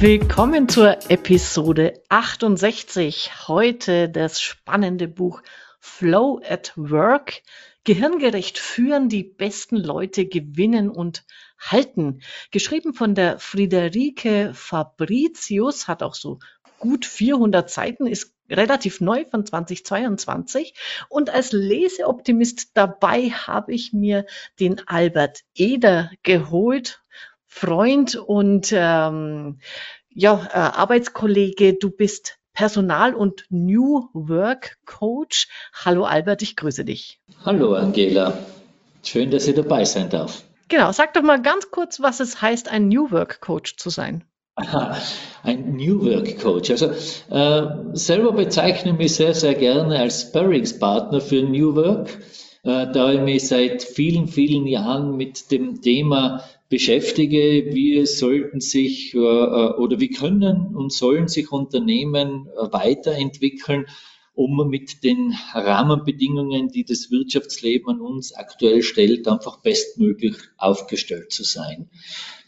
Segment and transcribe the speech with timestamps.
[0.00, 3.48] Willkommen zur Episode 68.
[3.48, 5.42] Heute das spannende Buch
[5.78, 7.42] Flow at Work.
[7.84, 11.26] Gehirngerecht führen, die besten Leute gewinnen und
[11.58, 12.22] halten.
[12.50, 16.38] Geschrieben von der Friederike Fabricius, hat auch so
[16.78, 20.72] gut 400 Seiten, ist relativ neu von 2022.
[21.10, 24.24] Und als Leseoptimist dabei habe ich mir
[24.60, 27.02] den Albert Eder geholt
[27.52, 29.58] Freund und ähm,
[30.08, 31.74] ja, äh, Arbeitskollege.
[31.74, 35.48] Du bist Personal- und New Work Coach.
[35.84, 37.20] Hallo Albert, ich grüße dich.
[37.44, 38.38] Hallo Angela,
[39.02, 40.44] schön, dass ich dabei sein darf.
[40.68, 44.24] Genau, sag doch mal ganz kurz, was es heißt, ein New Work Coach zu sein.
[44.54, 44.96] Aha,
[45.42, 46.70] ein New Work Coach.
[46.70, 46.86] Also
[47.30, 52.10] äh, selber bezeichne ich mich sehr, sehr gerne als Sparringspartner für New Work,
[52.62, 59.12] äh, da ich mich seit vielen, vielen Jahren mit dem Thema beschäftige, wie sollten sich
[59.12, 63.86] äh, äh, oder wie können und sollen sich Unternehmen äh, weiterentwickeln,
[64.34, 71.42] um mit den Rahmenbedingungen, die das Wirtschaftsleben an uns aktuell stellt, einfach bestmöglich aufgestellt zu
[71.42, 71.90] sein.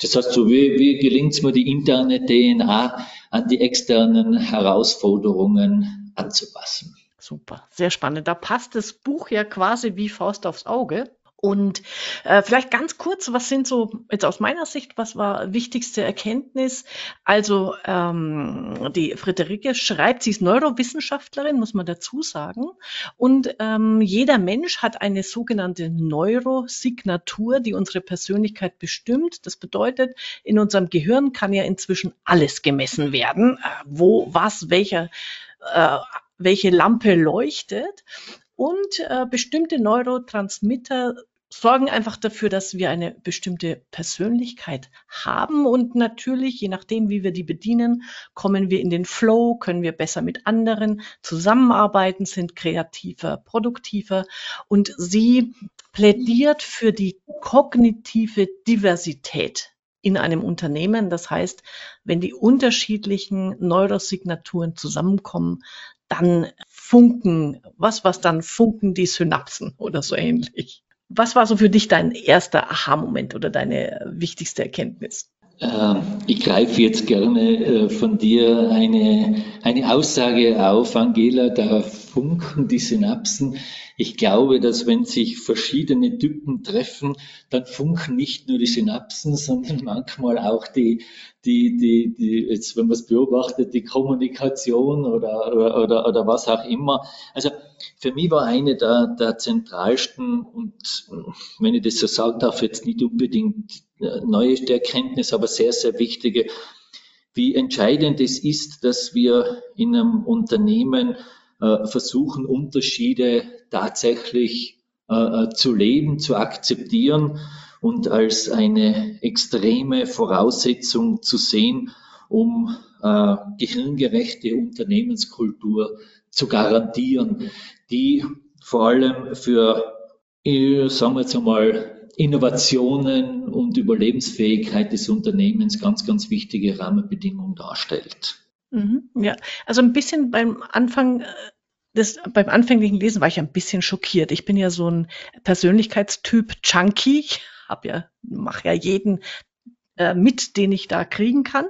[0.00, 6.12] Das heißt, so wie, wie gelingt es mir, die interne DNA an die externen Herausforderungen
[6.14, 6.94] anzupassen?
[7.19, 8.28] Super, sehr spannend.
[8.28, 11.10] Da passt das Buch ja quasi wie Faust aufs Auge.
[11.44, 11.82] Und
[12.22, 16.84] äh, vielleicht ganz kurz, was sind so jetzt aus meiner Sicht, was war wichtigste Erkenntnis?
[17.24, 22.66] Also ähm, die Friederike schreibt, sie ist Neurowissenschaftlerin, muss man dazu sagen.
[23.16, 29.44] Und ähm, jeder Mensch hat eine sogenannte Neurosignatur, die unsere Persönlichkeit bestimmt.
[29.44, 35.10] Das bedeutet, in unserem Gehirn kann ja inzwischen alles gemessen werden, äh, wo, was, welcher
[35.74, 35.98] äh,
[36.38, 38.04] welche Lampe leuchtet.
[38.54, 41.16] Und äh, bestimmte Neurotransmitter
[41.53, 47.33] sorgen einfach dafür, dass wir eine bestimmte Persönlichkeit haben und natürlich, je nachdem, wie wir
[47.33, 53.37] die bedienen, kommen wir in den Flow, können wir besser mit anderen zusammenarbeiten, sind kreativer,
[53.37, 54.25] produktiver
[54.69, 55.54] und sie
[55.93, 61.10] plädiert für die kognitive Diversität in einem Unternehmen.
[61.10, 61.62] Das heißt,
[62.03, 65.62] wenn die unterschiedlichen Neurosignaturen zusammenkommen,
[66.09, 70.82] dann funken, was, was dann funken die Synapsen oder so ähnlich.
[71.15, 75.31] Was war so für dich dein erster Aha-Moment oder deine wichtigste Erkenntnis?
[75.61, 82.67] Ähm, ich greife jetzt gerne äh, von dir eine, eine Aussage auf, Angela, da funken
[82.67, 83.56] die Synapsen.
[83.97, 87.15] Ich glaube, dass wenn sich verschiedene Typen treffen,
[87.50, 91.05] dann funken nicht nur die Synapsen, sondern manchmal auch die,
[91.44, 96.65] die, die, die jetzt, wenn man es beobachtet, die Kommunikation oder, oder, oder was auch
[96.65, 97.06] immer.
[97.34, 97.50] Also
[97.97, 100.75] für mich war eine der, der zentralsten und,
[101.59, 106.47] wenn ich das so sagen darf, jetzt nicht unbedingt neueste Erkenntnis, aber sehr, sehr wichtige,
[107.34, 111.16] wie entscheidend es ist, dass wir in einem Unternehmen
[111.60, 114.78] äh, versuchen, Unterschiede tatsächlich
[115.09, 117.38] äh, äh, zu leben, zu akzeptieren
[117.81, 121.91] und als eine extreme Voraussetzung zu sehen,
[122.32, 125.98] um äh, gehirngerechte Unternehmenskultur
[126.31, 127.50] zu garantieren,
[127.91, 128.25] die
[128.62, 129.98] vor allem für,
[130.44, 138.37] äh, sagen wir jetzt einmal, Innovationen und Überlebensfähigkeit des Unternehmens ganz, ganz wichtige Rahmenbedingungen darstellt.
[138.70, 141.26] Mhm, ja, also ein bisschen beim Anfang äh,
[141.94, 144.32] das, beim anfänglichen Lesen war ich ein bisschen schockiert.
[144.32, 145.09] Ich bin ja so ein
[145.44, 147.20] Persönlichkeitstyp Junkie.
[147.20, 149.20] Ich hab ja, mache ja jeden
[149.97, 151.66] äh, mit, den ich da kriegen kann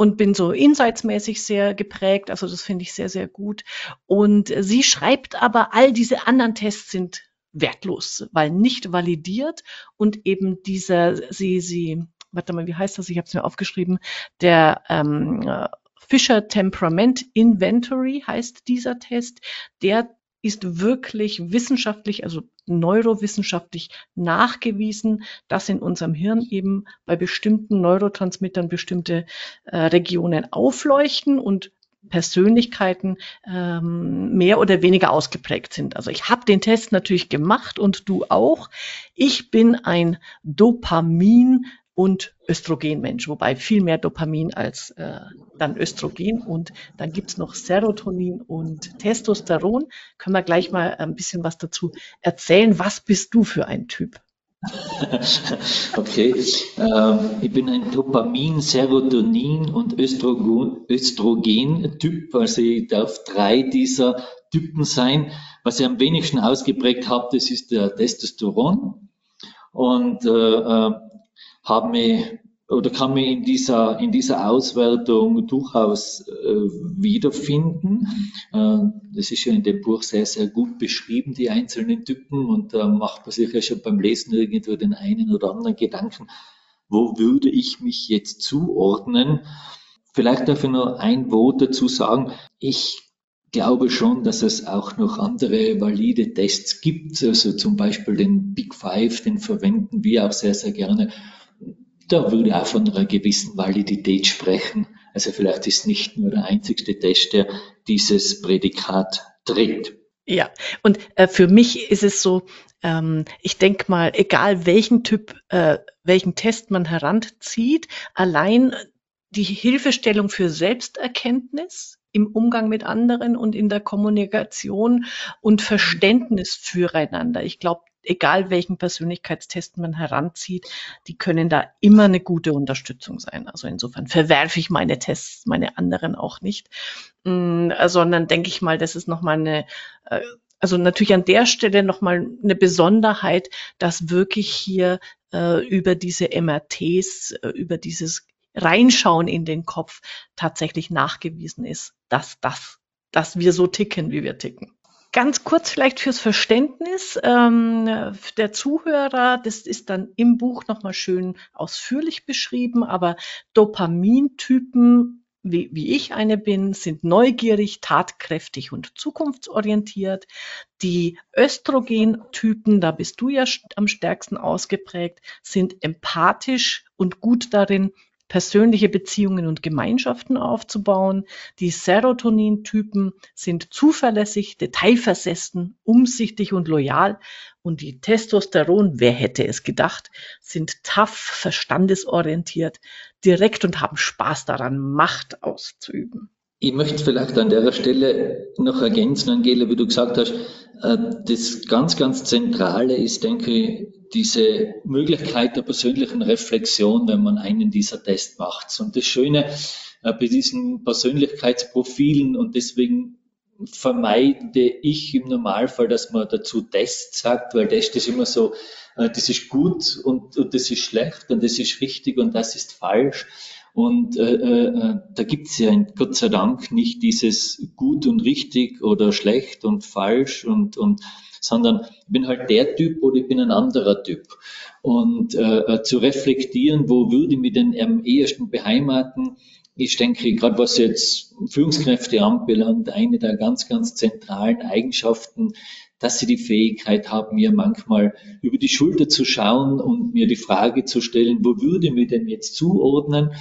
[0.00, 2.30] und bin so insightsmäßig sehr geprägt.
[2.30, 3.64] Also das finde ich sehr, sehr gut.
[4.06, 7.20] Und sie schreibt aber, all diese anderen Tests sind
[7.52, 9.62] wertlos, weil nicht validiert
[9.98, 12.02] und eben dieser, sie, sie,
[12.32, 13.10] warte mal, wie heißt das?
[13.10, 13.98] Ich habe es mir aufgeschrieben,
[14.40, 15.68] der ähm, äh,
[16.08, 19.42] Fischer Temperament Inventory heißt dieser Test.
[19.82, 20.08] Der
[20.42, 29.26] ist wirklich wissenschaftlich, also neurowissenschaftlich nachgewiesen, dass in unserem Hirn eben bei bestimmten Neurotransmittern bestimmte
[29.64, 31.72] äh, Regionen aufleuchten und
[32.08, 35.96] Persönlichkeiten ähm, mehr oder weniger ausgeprägt sind.
[35.96, 38.70] Also ich habe den Test natürlich gemacht und du auch.
[39.14, 45.20] Ich bin ein Dopamin und Östrogenmensch, wobei viel mehr Dopamin als äh,
[45.58, 49.86] dann Östrogen und dann gibt's noch Serotonin und Testosteron.
[50.18, 52.78] Können wir gleich mal ein bisschen was dazu erzählen.
[52.78, 54.20] Was bist du für ein Typ?
[55.96, 56.34] okay,
[56.76, 65.32] ähm, ich bin ein Dopamin, Serotonin und Östrogen-Typ, also ich darf drei dieser Typen sein.
[65.64, 69.08] Was ich am wenigsten ausgeprägt habe, das ist der Testosteron.
[69.72, 70.90] Und äh,
[71.64, 72.24] äh habe mich
[72.70, 76.54] oder kann mich in dieser, in dieser Auswertung durchaus äh,
[76.96, 78.06] wiederfinden.
[78.52, 78.78] Äh,
[79.12, 82.86] das ist ja in dem Buch sehr, sehr gut beschrieben, die einzelnen Typen, und da
[82.86, 86.28] macht man sich ja schon beim Lesen irgendwo den einen oder anderen Gedanken,
[86.88, 89.40] wo würde ich mich jetzt zuordnen?
[90.12, 92.32] Vielleicht darf ich nur ein Wort dazu sagen.
[92.60, 93.00] Ich
[93.50, 98.76] glaube schon, dass es auch noch andere valide Tests gibt, also zum Beispiel den Big
[98.76, 101.10] Five, den verwenden wir auch sehr, sehr gerne
[102.10, 104.86] da würde auch von einer gewissen Validität sprechen.
[105.14, 107.48] Also vielleicht ist nicht nur der einzigste Test, der
[107.88, 109.94] dieses Prädikat trägt.
[110.26, 110.50] Ja,
[110.82, 112.46] und äh, für mich ist es so,
[112.82, 118.74] ähm, ich denke mal, egal welchen Typ, äh, welchen Test man heranzieht, allein
[119.30, 125.06] die Hilfestellung für Selbsterkenntnis im Umgang mit anderen und in der Kommunikation
[125.40, 127.42] und Verständnis füreinander.
[127.44, 130.66] Ich glaube, egal welchen Persönlichkeitstest man heranzieht,
[131.06, 133.48] die können da immer eine gute Unterstützung sein.
[133.48, 136.68] Also insofern verwerfe ich meine Tests, meine anderen auch nicht,
[137.24, 139.66] mm, sondern denke ich mal, das ist nochmal eine,
[140.06, 140.20] äh,
[140.58, 143.48] also natürlich an der Stelle nochmal eine Besonderheit,
[143.78, 145.00] dass wirklich hier
[145.32, 150.00] äh, über diese MRTs, äh, über dieses Reinschauen in den Kopf
[150.36, 152.78] tatsächlich nachgewiesen ist, dass das,
[153.12, 154.72] dass wir so ticken, wie wir ticken.
[155.12, 161.36] Ganz kurz vielleicht fürs Verständnis ähm, der Zuhörer, das ist dann im Buch nochmal schön
[161.52, 163.16] ausführlich beschrieben, aber
[163.52, 170.28] Dopamintypen, wie, wie ich eine bin, sind neugierig, tatkräftig und zukunftsorientiert.
[170.80, 177.92] Die Östrogentypen, da bist du ja am stärksten ausgeprägt, sind empathisch und gut darin,
[178.30, 181.26] persönliche Beziehungen und Gemeinschaften aufzubauen.
[181.58, 187.18] Die Serotonin-Typen sind zuverlässig, detailversessen, umsichtig und loyal.
[187.60, 190.10] Und die Testosteron, wer hätte es gedacht,
[190.40, 192.80] sind tough, verstandesorientiert,
[193.24, 196.30] direkt und haben Spaß daran, Macht auszuüben.
[196.62, 200.34] Ich möchte vielleicht an der Stelle noch ergänzen, Angela, wie du gesagt hast,
[200.82, 207.38] äh, das ganz, ganz Zentrale ist, denke ich, diese Möglichkeit der persönlichen Reflexion, wenn man
[207.38, 208.78] einen dieser Tests macht.
[208.78, 209.46] Und das Schöne
[210.02, 213.16] äh, bei diesen Persönlichkeitsprofilen und deswegen
[213.72, 218.52] vermeide ich im Normalfall, dass man dazu Test sagt, weil Test ist immer so,
[218.96, 222.54] äh, das ist gut und, und das ist schlecht und das ist richtig und das
[222.54, 223.26] ist falsch.
[223.72, 229.12] Und äh, äh, da gibt's ja Gott sei Dank nicht dieses gut und richtig oder
[229.12, 231.00] schlecht und falsch und, und
[231.40, 234.26] sondern ich bin halt der Typ oder ich bin ein anderer Typ.
[234.82, 239.36] Und äh, äh zu reflektieren, wo würde ich mich denn am ehesten beheimaten,
[239.76, 245.52] ich denke, gerade was jetzt Führungskräfte anbelangt, eine der ganz, ganz zentralen Eigenschaften
[246.00, 250.34] dass sie die Fähigkeit haben, mir manchmal über die Schulter zu schauen und mir die
[250.36, 253.32] Frage zu stellen, wo würde mir denn jetzt zuordnen?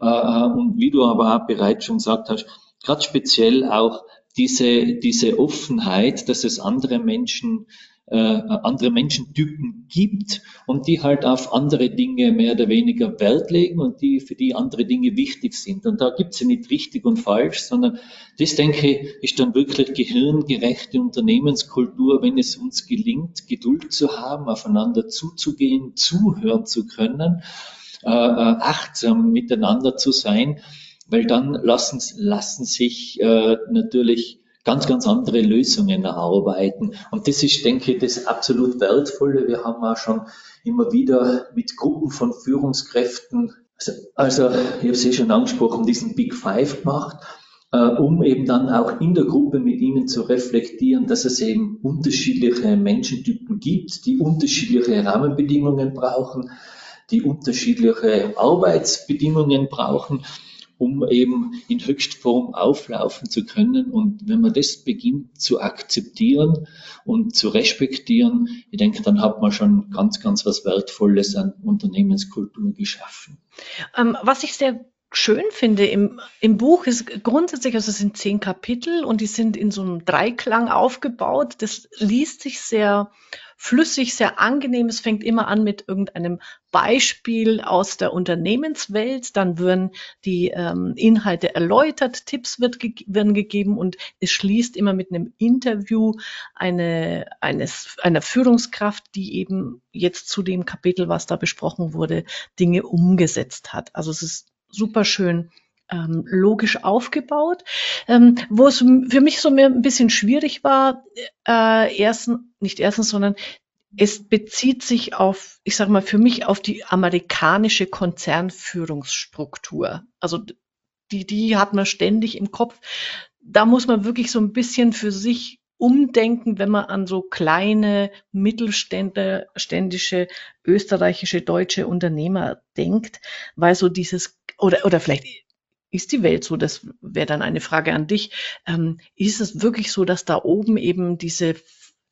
[0.00, 2.46] Äh, äh, und wie du aber auch bereits schon gesagt hast,
[2.84, 4.04] gerade speziell auch
[4.36, 7.66] diese, diese Offenheit, dass es andere Menschen
[8.06, 13.80] äh, andere Menschentypen gibt und die halt auf andere Dinge mehr oder weniger Wert legen
[13.80, 15.86] und die für die andere Dinge wichtig sind.
[15.86, 17.98] Und da gibt es ja nicht richtig und falsch, sondern
[18.38, 24.48] das, denke ich, ist dann wirklich gehirngerechte Unternehmenskultur, wenn es uns gelingt, Geduld zu haben,
[24.48, 27.42] aufeinander zuzugehen, zuhören zu können,
[28.02, 30.60] äh, äh achtsam miteinander zu sein,
[31.06, 36.94] weil dann lassen, lassen sich äh, natürlich ganz, ganz andere Lösungen erarbeiten.
[37.10, 39.46] Und das ist, denke ich, das absolut Wertvolle.
[39.48, 40.22] Wir haben auch schon
[40.64, 46.14] immer wieder mit Gruppen von Führungskräften, also, also ich habe es eh schon angesprochen, diesen
[46.14, 47.16] Big Five gemacht,
[47.72, 51.78] äh, um eben dann auch in der Gruppe mit ihnen zu reflektieren, dass es eben
[51.82, 56.50] unterschiedliche Menschentypen gibt, die unterschiedliche Rahmenbedingungen brauchen,
[57.10, 60.22] die unterschiedliche Arbeitsbedingungen brauchen
[60.78, 63.90] um eben in Höchstform auflaufen zu können.
[63.90, 66.66] Und wenn man das beginnt zu akzeptieren
[67.04, 72.72] und zu respektieren, ich denke, dann hat man schon ganz, ganz was Wertvolles an Unternehmenskultur
[72.72, 73.38] geschaffen.
[73.96, 78.40] Ähm, was ich sehr schön finde im, im Buch ist grundsätzlich, also es sind zehn
[78.40, 81.56] Kapitel und die sind in so einem Dreiklang aufgebaut.
[81.58, 83.10] Das liest sich sehr
[83.62, 84.88] flüssig, sehr angenehm.
[84.88, 86.40] Es fängt immer an mit irgendeinem
[86.72, 89.36] Beispiel aus der Unternehmenswelt.
[89.36, 89.92] Dann würden
[90.24, 95.32] die ähm, Inhalte erläutert, Tipps wird ge werden gegeben und es schließt immer mit einem
[95.38, 96.14] Interview
[96.56, 102.24] eine, eines, einer Führungskraft, die eben jetzt zu dem Kapitel, was da besprochen wurde,
[102.58, 103.94] Dinge umgesetzt hat.
[103.94, 105.52] Also es ist super schön
[105.92, 107.62] ähm, logisch aufgebaut.
[108.08, 111.04] Ähm, wo es für mich so mehr ein bisschen schwierig war,
[111.46, 113.36] äh, erstens, nicht erstens, sondern
[113.96, 120.02] es bezieht sich auf, ich sage mal, für mich auf die amerikanische Konzernführungsstruktur.
[120.18, 120.40] Also
[121.10, 122.80] die, die hat man ständig im Kopf.
[123.40, 128.12] Da muss man wirklich so ein bisschen für sich umdenken, wenn man an so kleine,
[128.30, 130.28] mittelständische,
[130.64, 133.20] österreichische, deutsche Unternehmer denkt,
[133.56, 135.42] weil so dieses, oder, oder vielleicht
[135.92, 138.32] ist die Welt so, das wäre dann eine Frage an dich,
[138.66, 141.54] ähm, ist es wirklich so, dass da oben eben diese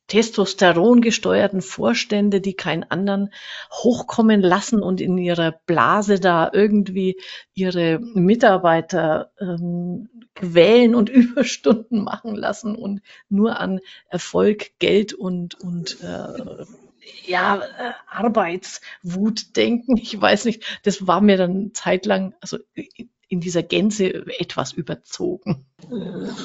[0.07, 3.33] Testosteron gesteuerten Vorstände, die keinen anderen
[3.71, 7.17] hochkommen lassen und in ihrer Blase da irgendwie
[7.53, 15.97] ihre Mitarbeiter ähm, quälen und Überstunden machen lassen und nur an Erfolg, Geld und, und
[16.03, 16.65] äh,
[17.25, 19.97] ja, äh, Arbeitswut denken.
[19.97, 22.57] Ich weiß nicht, das war mir dann zeitlang, also
[23.31, 25.65] in dieser Gänze etwas überzogen.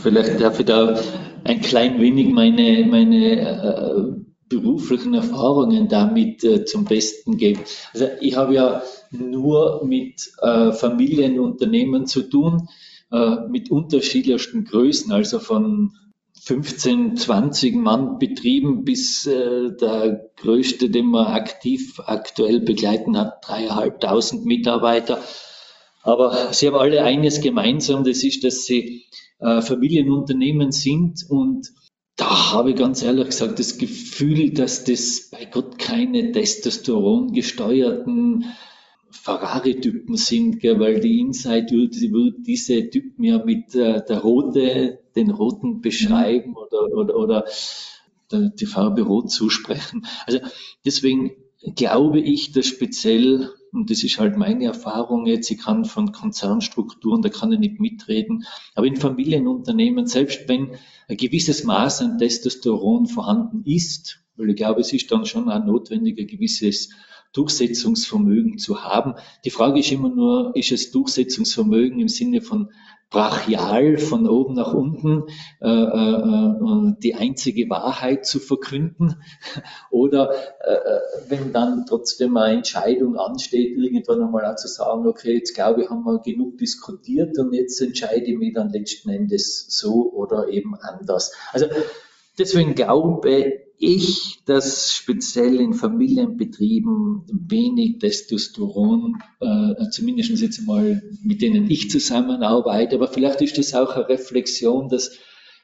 [0.03, 0.97] Vielleicht darf ich da
[1.43, 4.03] ein klein wenig meine, meine äh,
[4.49, 7.63] beruflichen Erfahrungen damit äh, zum Besten geben.
[7.93, 12.69] Also ich habe ja nur mit äh, Familienunternehmen zu tun,
[13.11, 15.91] äh, mit unterschiedlichsten Größen, also von
[16.41, 24.47] 15, 20 Mann Betrieben bis äh, der größte, den man aktiv aktuell begleiten hat, dreieinhalbtausend
[24.47, 25.21] Mitarbeiter.
[26.07, 29.07] Aber sie haben alle eines gemeinsam, das ist, dass sie
[29.41, 31.73] äh, Familienunternehmen sind und
[32.15, 38.45] da habe ich ganz ehrlich gesagt das Gefühl, dass das bei Gott keine Testosteron gesteuerten
[39.11, 45.31] Ferrari-Typen sind, gell, weil die Inside würde, diese Typen ja mit äh, der Rote, den
[45.31, 46.57] Roten beschreiben mhm.
[46.57, 47.45] oder, oder, oder
[48.33, 50.07] die Farbe Rot zusprechen.
[50.27, 50.39] Also
[50.85, 51.33] deswegen
[51.75, 55.51] glaube ich, dass speziell und das ist halt meine Erfahrung jetzt.
[55.51, 58.45] Ich kann von Konzernstrukturen, da kann ich nicht mitreden.
[58.75, 60.73] Aber in Familienunternehmen, selbst wenn
[61.09, 65.65] ein gewisses Maß an Testosteron vorhanden ist, weil ich glaube, es ist dann schon auch
[65.65, 66.91] notwendig, ein gewisses
[67.33, 69.15] Durchsetzungsvermögen zu haben.
[69.45, 72.71] Die Frage ist immer nur, ist es Durchsetzungsvermögen im Sinne von
[73.11, 75.25] brachial von oben nach unten
[75.61, 79.23] äh, äh, äh, die einzige Wahrheit zu verkünden
[79.91, 80.33] oder
[80.65, 85.55] äh, äh, wenn dann trotzdem eine Entscheidung ansteht, irgendwann einmal auch zu sagen, okay, jetzt
[85.55, 90.13] glaube ich, haben wir genug diskutiert und jetzt entscheide ich mich dann letzten Endes so
[90.13, 91.33] oder eben anders.
[91.53, 91.67] Also
[92.39, 101.71] deswegen glaube ich, dass speziell in Familienbetrieben wenig Testosteron, äh, zumindest jetzt mal mit denen
[101.71, 105.19] ich zusammenarbeite, aber vielleicht ist das auch eine Reflexion, dass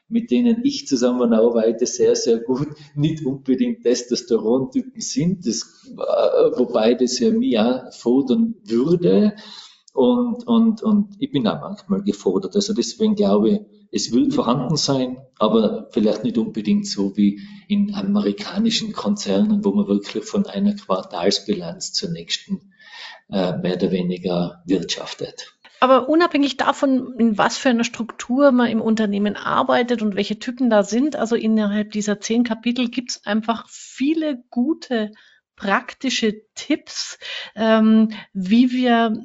[0.09, 7.19] mit denen ich zusammenarbeite, sehr, sehr gut nicht unbedingt Testosteron-Typen sind, das, äh, wobei das
[7.19, 9.35] ja mir auch fordern würde.
[9.93, 12.55] Und, und, und ich bin auch manchmal gefordert.
[12.55, 13.59] Also deswegen glaube ich,
[13.91, 19.87] es wird vorhanden sein, aber vielleicht nicht unbedingt so wie in amerikanischen Konzernen, wo man
[19.87, 22.73] wirklich von einer Quartalsbilanz zur nächsten
[23.31, 25.53] äh, mehr oder weniger wirtschaftet.
[25.79, 30.69] Aber unabhängig davon, in was für einer Struktur man im Unternehmen arbeitet und welche Typen
[30.71, 35.11] da sind, also innerhalb dieser zehn Kapitel gibt es einfach viele gute
[35.55, 37.17] praktische Tipps,
[37.55, 39.15] ähm, wie wir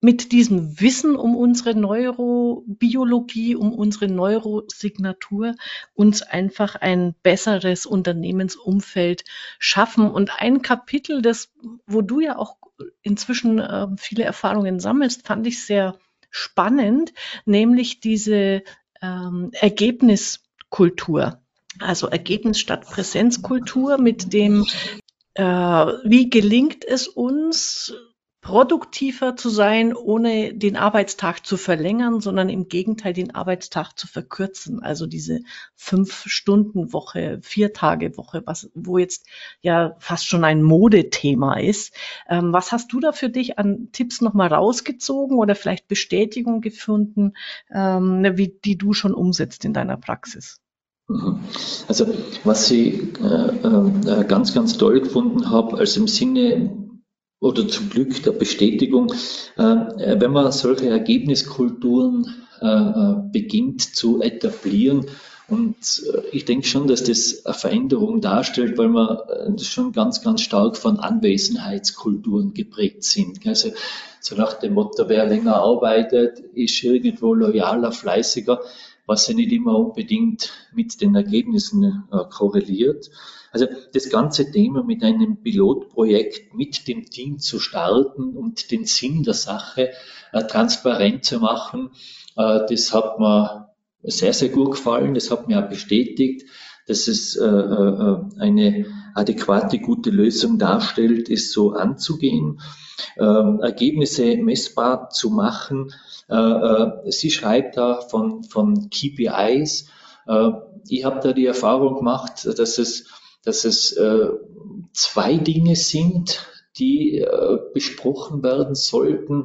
[0.00, 5.54] mit diesem Wissen um unsere Neurobiologie, um unsere Neurosignatur
[5.92, 9.24] uns einfach ein besseres Unternehmensumfeld
[9.58, 10.10] schaffen.
[10.10, 11.52] Und ein Kapitel, das,
[11.86, 12.56] wo du ja auch
[13.02, 15.98] inzwischen äh, viele Erfahrungen sammelst, fand ich sehr
[16.30, 17.12] spannend,
[17.44, 18.62] nämlich diese
[19.02, 21.42] ähm, Ergebniskultur.
[21.78, 24.66] Also Ergebnis statt Präsenzkultur mit dem,
[25.40, 27.94] wie gelingt es uns,
[28.40, 34.82] produktiver zu sein, ohne den Arbeitstag zu verlängern, sondern im Gegenteil den Arbeitstag zu verkürzen.
[34.82, 35.40] Also diese
[35.74, 39.26] Fünf-Stunden-Woche, Vier-Tage-Woche, was, wo jetzt
[39.60, 41.94] ja fast schon ein Modethema ist.
[42.28, 47.34] Ähm, was hast du da für dich an Tipps nochmal rausgezogen oder vielleicht Bestätigung gefunden,
[47.70, 50.60] ähm, wie, die du schon umsetzt in deiner Praxis?
[51.10, 51.40] Mhm.
[51.88, 52.06] Also
[52.44, 56.88] was ich äh, äh, ganz, ganz toll gefunden habe, also im Sinne
[57.40, 59.12] oder zum Glück der Bestätigung,
[59.56, 65.06] äh, wenn man solche Ergebniskulturen äh, äh, beginnt zu etablieren.
[65.48, 70.76] Und ich denke schon, dass das eine Veränderung darstellt, weil wir schon ganz, ganz stark
[70.76, 73.44] von Anwesenheitskulturen geprägt sind.
[73.44, 73.70] Also
[74.20, 78.60] so nach dem Motto, wer länger arbeitet, ist irgendwo loyaler, fleißiger,
[79.10, 83.10] was ja nicht immer unbedingt mit den Ergebnissen korreliert.
[83.50, 89.24] Also das ganze Thema mit einem Pilotprojekt mit dem Team zu starten und den Sinn
[89.24, 89.90] der Sache
[90.32, 91.90] äh, transparent zu machen,
[92.36, 95.14] äh, das hat mir sehr, sehr gut gefallen.
[95.14, 96.48] Das hat mir auch bestätigt,
[96.90, 102.60] dass es äh, äh, eine adäquate, gute Lösung darstellt, ist so anzugehen,
[103.16, 105.94] äh, Ergebnisse messbar zu machen.
[106.28, 109.86] Äh, äh, sie schreibt da von, von KPIs.
[110.26, 110.50] Äh,
[110.88, 113.06] ich habe da die Erfahrung gemacht, dass es,
[113.44, 114.30] dass es äh,
[114.92, 116.44] zwei Dinge sind,
[116.76, 119.44] die äh, besprochen werden sollten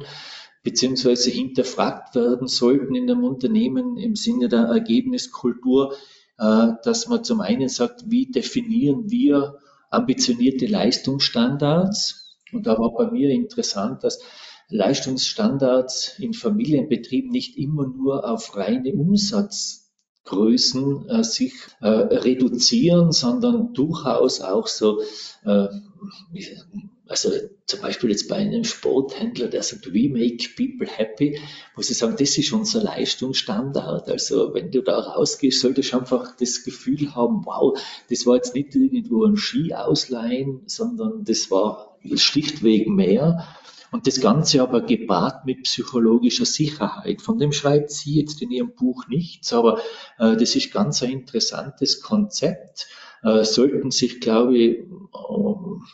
[0.64, 5.96] beziehungsweise hinterfragt werden sollten in einem Unternehmen im Sinne der Ergebniskultur, äh,
[6.38, 9.58] dass man zum einen sagt, wie definieren wir
[9.90, 12.38] ambitionierte Leistungsstandards?
[12.52, 14.20] Und da war bei mir interessant, dass
[14.68, 24.40] Leistungsstandards in Familienbetrieben nicht immer nur auf reine Umsatzgrößen äh, sich äh, reduzieren, sondern durchaus
[24.40, 25.00] auch so
[25.44, 25.68] äh,
[27.08, 27.30] also
[27.66, 31.38] zum Beispiel jetzt bei einem Sporthändler, der sagt, we make people happy,
[31.76, 34.08] muss ich sagen, das ist unser Leistungsstandard.
[34.08, 37.78] Also wenn du da rausgehst, solltest du einfach das Gefühl haben, wow,
[38.10, 43.46] das war jetzt nicht irgendwo ein Ski ausleihen, sondern das war schlichtweg mehr.
[43.92, 47.22] Und das Ganze aber gepaart mit psychologischer Sicherheit.
[47.22, 49.78] Von dem schreibt sie jetzt in ihrem Buch nichts, aber
[50.18, 52.88] äh, das ist ganz ein interessantes Konzept
[53.22, 54.84] äh, sollten sich, glaube ich,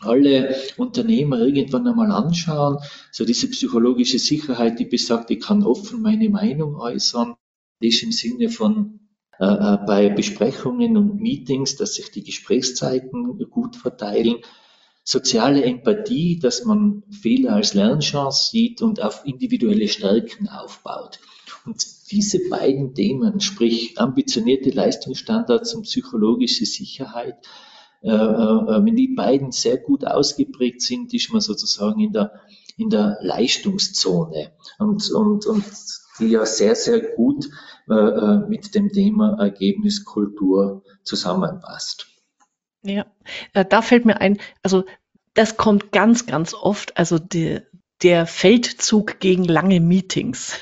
[0.03, 2.79] alle Unternehmer irgendwann einmal anschauen.
[3.11, 7.35] So diese psychologische Sicherheit, die besagt, ich kann offen meine Meinung äußern,
[7.81, 9.01] ist im Sinne von
[9.39, 14.37] äh, äh, bei Besprechungen und Meetings, dass sich die Gesprächszeiten gut verteilen.
[15.05, 21.19] Soziale Empathie, dass man Fehler als Lernchance sieht und auf individuelle Stärken aufbaut.
[21.65, 27.37] Und diese beiden Themen, sprich ambitionierte Leistungsstandards und psychologische Sicherheit,
[28.03, 32.33] äh, äh, wenn die beiden sehr gut ausgeprägt sind, ist man sozusagen in der,
[32.77, 35.65] in der Leistungszone und, und, und
[36.19, 37.49] die ja sehr, sehr gut
[37.89, 42.12] äh, äh mit dem Thema Ergebniskultur zusammenpasst.
[42.83, 43.07] Ja,
[43.55, 44.85] äh, da fällt mir ein, also
[45.35, 47.61] das kommt ganz, ganz oft, also die,
[48.03, 50.59] der Feldzug gegen lange Meetings.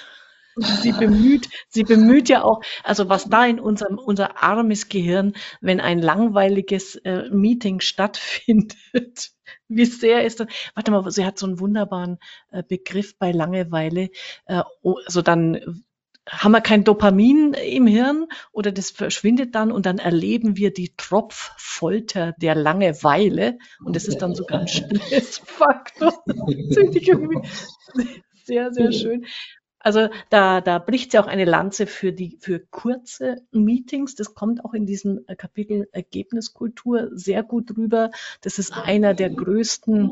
[0.83, 5.80] Sie bemüht, sie bemüht ja auch, also was da in unserem, unser armes Gehirn, wenn
[5.80, 9.30] ein langweiliges äh, Meeting stattfindet,
[9.68, 10.48] wie sehr ist das?
[10.74, 12.18] Warte mal, sie hat so einen wunderbaren
[12.50, 14.11] äh, Begriff bei Langeweile.
[14.46, 14.62] Äh,
[15.06, 15.85] also dann
[16.31, 20.95] haben wir kein Dopamin im Hirn oder das verschwindet dann und dann erleben wir die
[20.97, 26.12] Tropffolter der Langeweile und das ist dann sogar ein Stressfaktor.
[28.45, 29.27] sehr, sehr schön.
[29.83, 34.14] Also da, da bricht sie auch eine Lanze für die für kurze Meetings.
[34.14, 38.11] Das kommt auch in diesem Kapitel Ergebniskultur sehr gut rüber.
[38.43, 40.11] Das ist einer der größten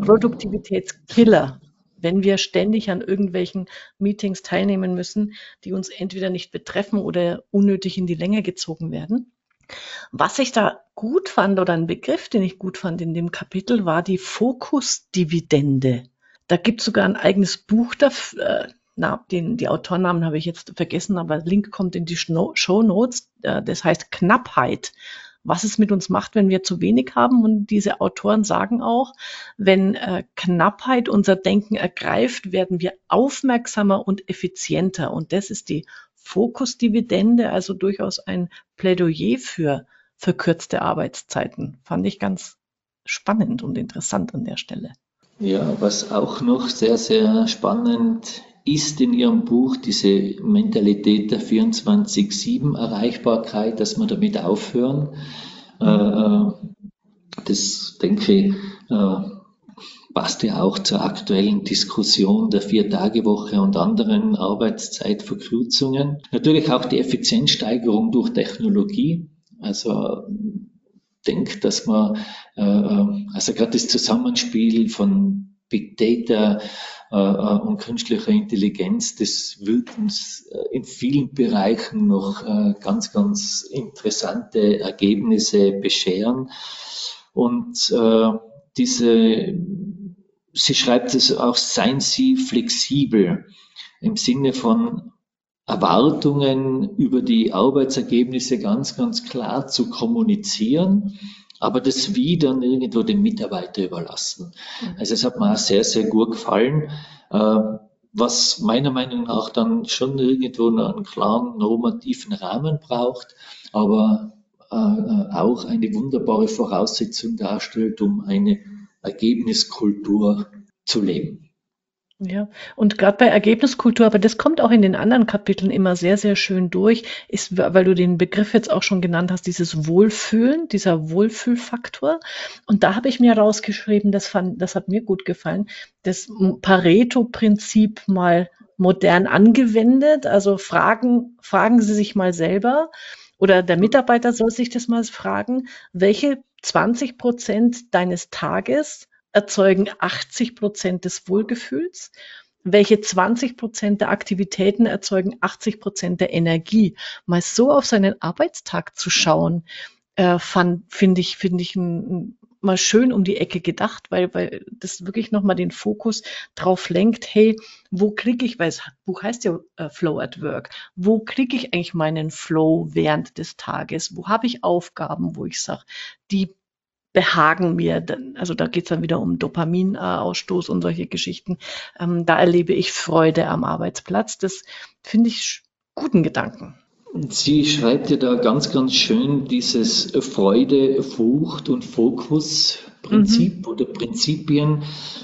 [0.00, 1.60] Produktivitätskiller,
[2.04, 3.66] wenn wir ständig an irgendwelchen
[3.98, 9.32] Meetings teilnehmen müssen, die uns entweder nicht betreffen oder unnötig in die Länge gezogen werden.
[10.12, 13.84] Was ich da gut fand oder ein Begriff, den ich gut fand in dem Kapitel,
[13.84, 16.04] war die Fokusdividende.
[16.46, 20.44] Da gibt es sogar ein eigenes Buch dafür, äh, na, den, die Autornamen habe ich
[20.44, 23.28] jetzt vergessen, aber Link kommt in die Show Notes.
[23.42, 24.92] Äh, das heißt Knappheit.
[25.44, 27.44] Was es mit uns macht, wenn wir zu wenig haben.
[27.44, 29.12] Und diese Autoren sagen auch,
[29.56, 35.12] wenn äh, Knappheit unser Denken ergreift, werden wir aufmerksamer und effizienter.
[35.12, 41.78] Und das ist die Fokusdividende, also durchaus ein Plädoyer für verkürzte Arbeitszeiten.
[41.84, 42.56] Fand ich ganz
[43.04, 44.92] spannend und interessant an der Stelle.
[45.38, 53.78] Ja, was auch noch sehr, sehr spannend ist in Ihrem Buch diese Mentalität der 24-7-Erreichbarkeit,
[53.78, 55.10] dass wir damit aufhören.
[55.80, 56.50] Äh, äh,
[57.44, 58.54] das, denke ich,
[58.88, 59.16] äh,
[60.14, 66.22] passt ja auch zur aktuellen Diskussion der Vier-Tage-Woche und anderen Arbeitszeitverkürzungen.
[66.32, 69.28] Natürlich auch die Effizienzsteigerung durch Technologie.
[69.60, 70.22] Also
[71.26, 72.18] denkt, dass man,
[72.54, 76.60] also gerade das Zusammenspiel von Big Data,
[77.14, 82.44] und künstlicher Intelligenz, das wird uns äh, in vielen Bereichen noch
[82.80, 86.50] ganz, ganz interessante Ergebnisse bescheren.
[87.32, 87.92] Und
[88.76, 89.54] diese,
[90.52, 93.46] sie schreibt es auch, seien Sie flexibel
[94.00, 95.12] im Sinne von
[95.66, 101.18] Erwartungen über die Arbeitsergebnisse ganz, ganz klar zu kommunizieren
[101.60, 104.52] aber das Wie dann irgendwo dem Mitarbeiter überlassen.
[104.80, 104.96] Mhm.
[104.98, 106.90] Also es hat mir auch sehr, sehr gut gefallen,
[107.30, 107.60] äh,
[108.12, 113.34] was meiner Meinung nach dann schon irgendwo einen klaren normativen Rahmen braucht,
[113.72, 114.32] aber
[114.70, 118.60] äh, auch eine wunderbare Voraussetzung darstellt, um eine
[119.02, 120.46] Ergebniskultur
[120.84, 121.43] zu leben.
[122.20, 126.16] Ja, und gerade bei Ergebniskultur, aber das kommt auch in den anderen Kapiteln immer sehr,
[126.16, 130.68] sehr schön durch, ist, weil du den Begriff jetzt auch schon genannt hast, dieses Wohlfühlen,
[130.68, 132.20] dieser Wohlfühlfaktor.
[132.66, 135.68] Und da habe ich mir rausgeschrieben, das fand, das hat mir gut gefallen,
[136.04, 136.28] das
[136.62, 140.26] Pareto-Prinzip mal modern angewendet.
[140.26, 142.90] Also fragen, fragen Sie sich mal selber
[143.38, 150.56] oder der Mitarbeiter soll sich das mal fragen, welche 20 Prozent deines Tages erzeugen 80
[150.56, 152.12] Prozent des Wohlgefühls.
[152.62, 156.96] Welche 20 Prozent der Aktivitäten erzeugen 80 Prozent der Energie?
[157.26, 159.64] Mal so auf seinen Arbeitstag zu schauen,
[160.16, 165.04] äh, finde ich, finde ich ein, mal schön um die Ecke gedacht, weil, weil das
[165.04, 166.22] wirklich nochmal den Fokus
[166.54, 167.56] drauf lenkt, hey,
[167.90, 171.74] wo kriege ich, weil das Buch heißt ja äh, Flow at Work, wo kriege ich
[171.74, 174.16] eigentlich meinen Flow während des Tages?
[174.16, 175.82] Wo habe ich Aufgaben, wo ich sage,
[176.30, 176.54] die
[177.14, 178.04] behagen mir.
[178.34, 181.56] Also da geht es dann wieder um Dopaminausstoß und solche Geschichten.
[181.98, 184.36] Ähm, da erlebe ich Freude am Arbeitsplatz.
[184.36, 184.64] Das
[185.02, 185.62] finde ich
[185.94, 186.74] guten Gedanken.
[187.28, 193.72] Sie schreibt ja da ganz, ganz schön dieses Freude, Furcht und Fokus-Prinzip mhm.
[193.72, 194.82] oder Prinzipien.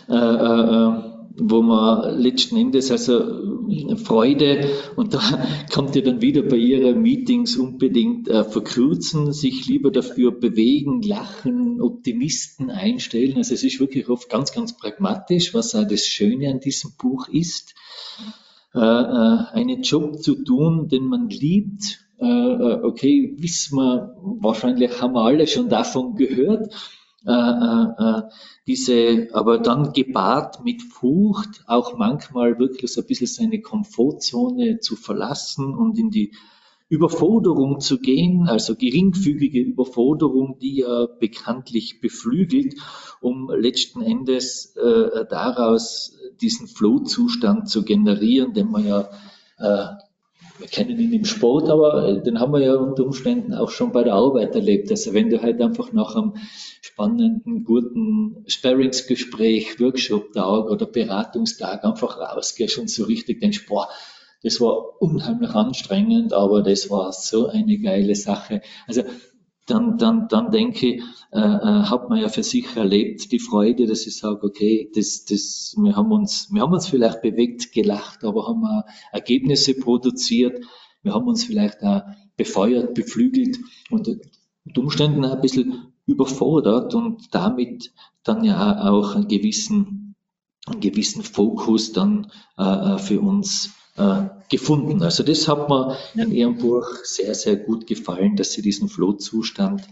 [0.09, 5.21] Äh, äh, äh wo man letzten Endes also Freude und da
[5.73, 11.81] kommt ihr dann wieder bei ihren Meetings unbedingt äh, verkürzen, sich lieber dafür bewegen, lachen,
[11.81, 13.37] Optimisten einstellen.
[13.37, 17.29] Also es ist wirklich oft ganz, ganz pragmatisch, was auch das Schöne an diesem Buch
[17.29, 17.75] ist,
[18.75, 22.07] äh, äh, einen Job zu tun, den man liebt.
[22.19, 26.75] Äh, äh okay, wissen wir, wahrscheinlich haben wir alle schon davon gehört
[27.27, 28.23] äh, äh, äh,
[28.67, 34.97] diese, aber dann gepaart mit Furcht, auch manchmal wirklich so ein bisschen seine Komfortzone zu
[34.97, 36.33] verlassen und in die
[36.89, 42.75] Überforderung zu gehen, also geringfügige Überforderung, die ja bekanntlich beflügelt,
[43.21, 49.09] um letzten Endes äh, daraus diesen Flow-Zustand zu generieren, den man ja
[49.59, 49.87] äh,
[50.61, 53.93] wir kennen ihn im Sport, aber äh, den haben wir ja unter Umständen auch schon
[53.93, 54.91] bei der Arbeit erlebt.
[54.91, 56.35] Also wenn du halt einfach nach einem
[56.81, 63.89] spannenden, guten Sparringsgespräch, Workshop-Tag oder Beratungstag einfach rausgehst und so richtig denkst, boah,
[64.43, 68.63] das war unheimlich anstrengend, aber das war so eine geile Sache.
[68.87, 69.03] Also
[69.71, 71.03] dann, dann, dann denke ich,
[71.33, 75.25] äh, äh, hat man ja für sich erlebt, die Freude, dass ich sage, okay, das,
[75.25, 80.65] das, wir haben uns, wir haben uns vielleicht bewegt, gelacht, aber haben auch Ergebnisse produziert.
[81.03, 82.03] Wir haben uns vielleicht auch
[82.37, 83.59] befeuert, beflügelt
[83.91, 84.09] und
[84.67, 87.93] unter Umständen auch ein bisschen überfordert und damit
[88.25, 90.17] dann ja auch einen gewissen,
[90.67, 95.03] einen gewissen Fokus dann äh, äh für uns äh, gefunden.
[95.03, 99.87] Also das hat mir in Ihrem Buch sehr, sehr gut gefallen, dass Sie diesen Flohzustand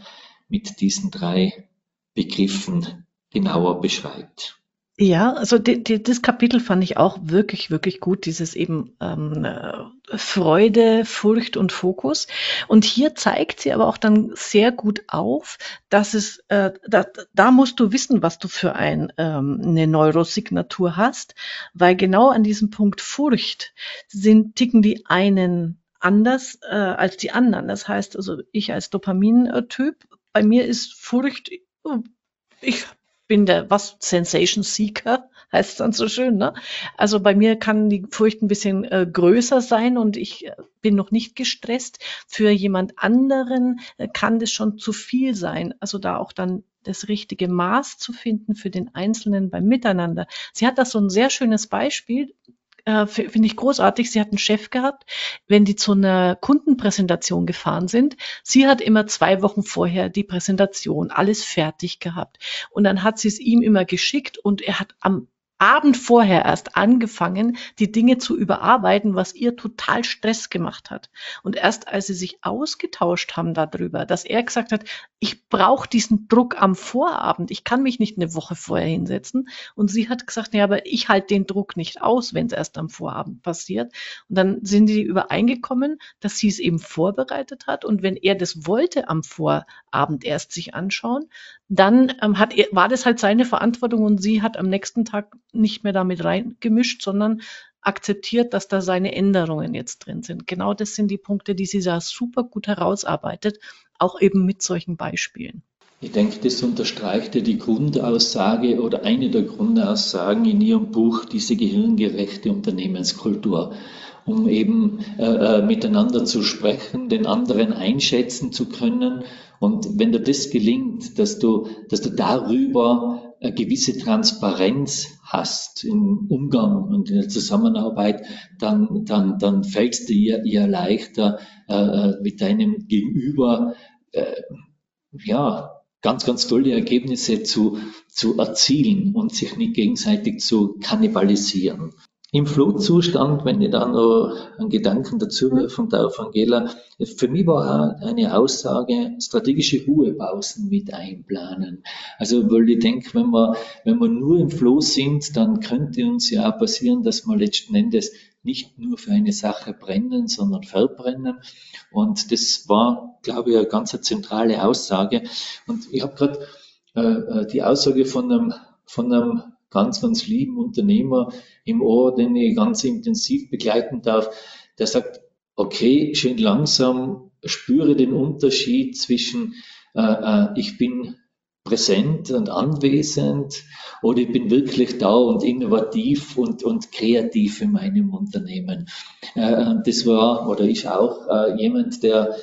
[0.49, 1.69] mit diesen drei
[2.15, 4.58] Begriffen genauer beschreibt.
[5.01, 9.45] Ja, also die, die, das Kapitel fand ich auch wirklich, wirklich gut, dieses eben ähm,
[9.45, 9.73] äh,
[10.17, 12.27] Freude, Furcht und Fokus.
[12.67, 15.59] Und hier zeigt sie aber auch dann sehr gut auf,
[15.89, 20.97] dass es, äh, da, da musst du wissen, was du für ein, ähm, eine Neurosignatur
[20.97, 21.37] hast,
[21.75, 23.75] weil genau an diesem Punkt Furcht
[24.09, 27.69] sind, ticken die einen anders äh, als die anderen.
[27.69, 29.95] Das heißt also, ich als Dopamin-Typ,
[30.33, 31.53] bei mir ist Furcht,
[32.61, 32.85] ich
[33.29, 36.53] bin der, was, Sensation Seeker, heißt dann so schön, ne?
[36.97, 40.95] Also bei mir kann die Furcht ein bisschen äh, größer sein und ich äh, bin
[40.95, 42.01] noch nicht gestresst.
[42.27, 45.75] Für jemand anderen äh, kann das schon zu viel sein.
[45.81, 50.27] Also da auch dann das richtige Maß zu finden für den Einzelnen beim Miteinander.
[50.53, 52.35] Sie hat das so ein sehr schönes Beispiel
[52.89, 54.11] äh, finde ich großartig.
[54.11, 55.05] Sie hat einen Chef gehabt,
[55.47, 58.17] wenn die zu einer Kundenpräsentation gefahren sind.
[58.43, 62.39] Sie hat immer zwei Wochen vorher die Präsentation, alles fertig gehabt.
[62.71, 66.77] Und dann hat sie es ihm immer geschickt und er hat am Abend vorher erst
[66.77, 71.11] angefangen, die Dinge zu überarbeiten, was ihr total Stress gemacht hat.
[71.43, 74.85] Und erst als sie sich ausgetauscht haben darüber, dass er gesagt hat,
[75.19, 79.49] ich brauche diesen Druck am Vorabend, ich kann mich nicht eine Woche vorher hinsetzen.
[79.75, 82.79] Und sie hat gesagt, ja, aber ich halte den Druck nicht aus, wenn es erst
[82.79, 83.93] am Vorabend passiert.
[84.29, 87.85] Und dann sind die übereingekommen, dass sie es eben vorbereitet hat.
[87.85, 91.27] Und wenn er das wollte am Vorabend erst sich anschauen,
[91.69, 95.85] dann ähm, hat war das halt seine Verantwortung und sie hat am nächsten Tag nicht
[95.85, 97.43] mehr damit reingemischt, sondern
[97.81, 100.47] akzeptiert, dass da seine Änderungen jetzt drin sind.
[100.47, 103.59] Genau das sind die Punkte, die sie da super gut herausarbeitet,
[103.99, 105.63] auch eben mit solchen Beispielen.
[106.01, 111.57] Ich denke, das unterstreicht ja die Grundaussage oder eine der Grundaussagen in Ihrem Buch, diese
[111.57, 113.75] gehirngerechte Unternehmenskultur,
[114.25, 119.25] um eben äh, äh miteinander zu sprechen, den anderen einschätzen zu können.
[119.61, 126.27] Und wenn dir das gelingt, dass du, dass du darüber eine gewisse Transparenz hast im
[126.29, 128.23] Umgang und in der Zusammenarbeit,
[128.59, 133.75] dann, dann, dann fällt es dir eher leichter, äh, äh, mit deinem Gegenüber
[134.13, 134.43] äh,
[135.25, 135.71] ja,
[136.03, 141.93] ganz, ganz tolle Ergebnisse zu, zu erzielen und sich nicht gegenseitig zu kannibalisieren.
[142.31, 146.71] Im Flow-Zustand, wenn ich da noch einen Gedanken dazu werfen darf, Angela,
[147.17, 151.83] für mich war auch eine Aussage, strategische Ruhepausen mit einplanen.
[152.19, 156.29] Also, weil ich denke, wenn wir, wenn wir nur im Flow sind, dann könnte uns
[156.29, 158.13] ja auch passieren, dass wir letzten Endes
[158.43, 161.39] nicht nur für eine Sache brennen, sondern verbrennen.
[161.91, 165.23] Und das war, glaube ich, eine ganz zentrale Aussage.
[165.67, 166.47] Und ich habe gerade
[166.95, 171.33] äh, äh, die Aussage von einem, von einem ganz, ganz lieben Unternehmer
[171.65, 174.31] im Ohr, den ich ganz intensiv begleiten darf,
[174.79, 175.21] der sagt,
[175.57, 179.55] okay, schön langsam, spüre den Unterschied zwischen
[179.95, 181.17] äh, äh, ich bin
[181.65, 183.63] präsent und anwesend
[184.03, 188.89] oder ich bin wirklich da und innovativ und, und kreativ in meinem Unternehmen.
[189.35, 192.37] Äh, das war oder ist auch äh, jemand, der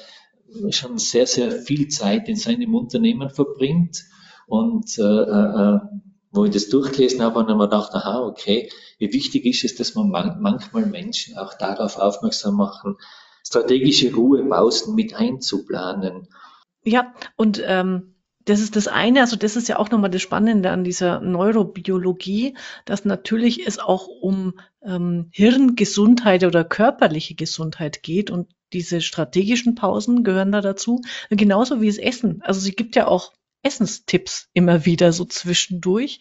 [0.70, 4.06] schon sehr, sehr viel Zeit in seinem Unternehmen verbringt
[4.48, 5.80] und äh, äh,
[6.36, 8.70] wo ich das durchgelesen habe, habe ich gedacht, aha, okay,
[9.00, 12.98] wie wichtig ist es, dass man man manchmal Menschen auch darauf aufmerksam machen,
[13.46, 16.28] strategische Ruhepausen mit einzuplanen.
[16.84, 20.70] Ja, und ähm, das ist das eine, also das ist ja auch nochmal das Spannende
[20.70, 28.48] an dieser Neurobiologie, dass natürlich es auch um ähm, Hirngesundheit oder körperliche Gesundheit geht und
[28.72, 32.42] diese strategischen Pausen gehören da dazu, genauso wie das Essen.
[32.44, 33.34] Also sie gibt ja auch
[33.66, 36.20] Essenstipps immer wieder so zwischendurch.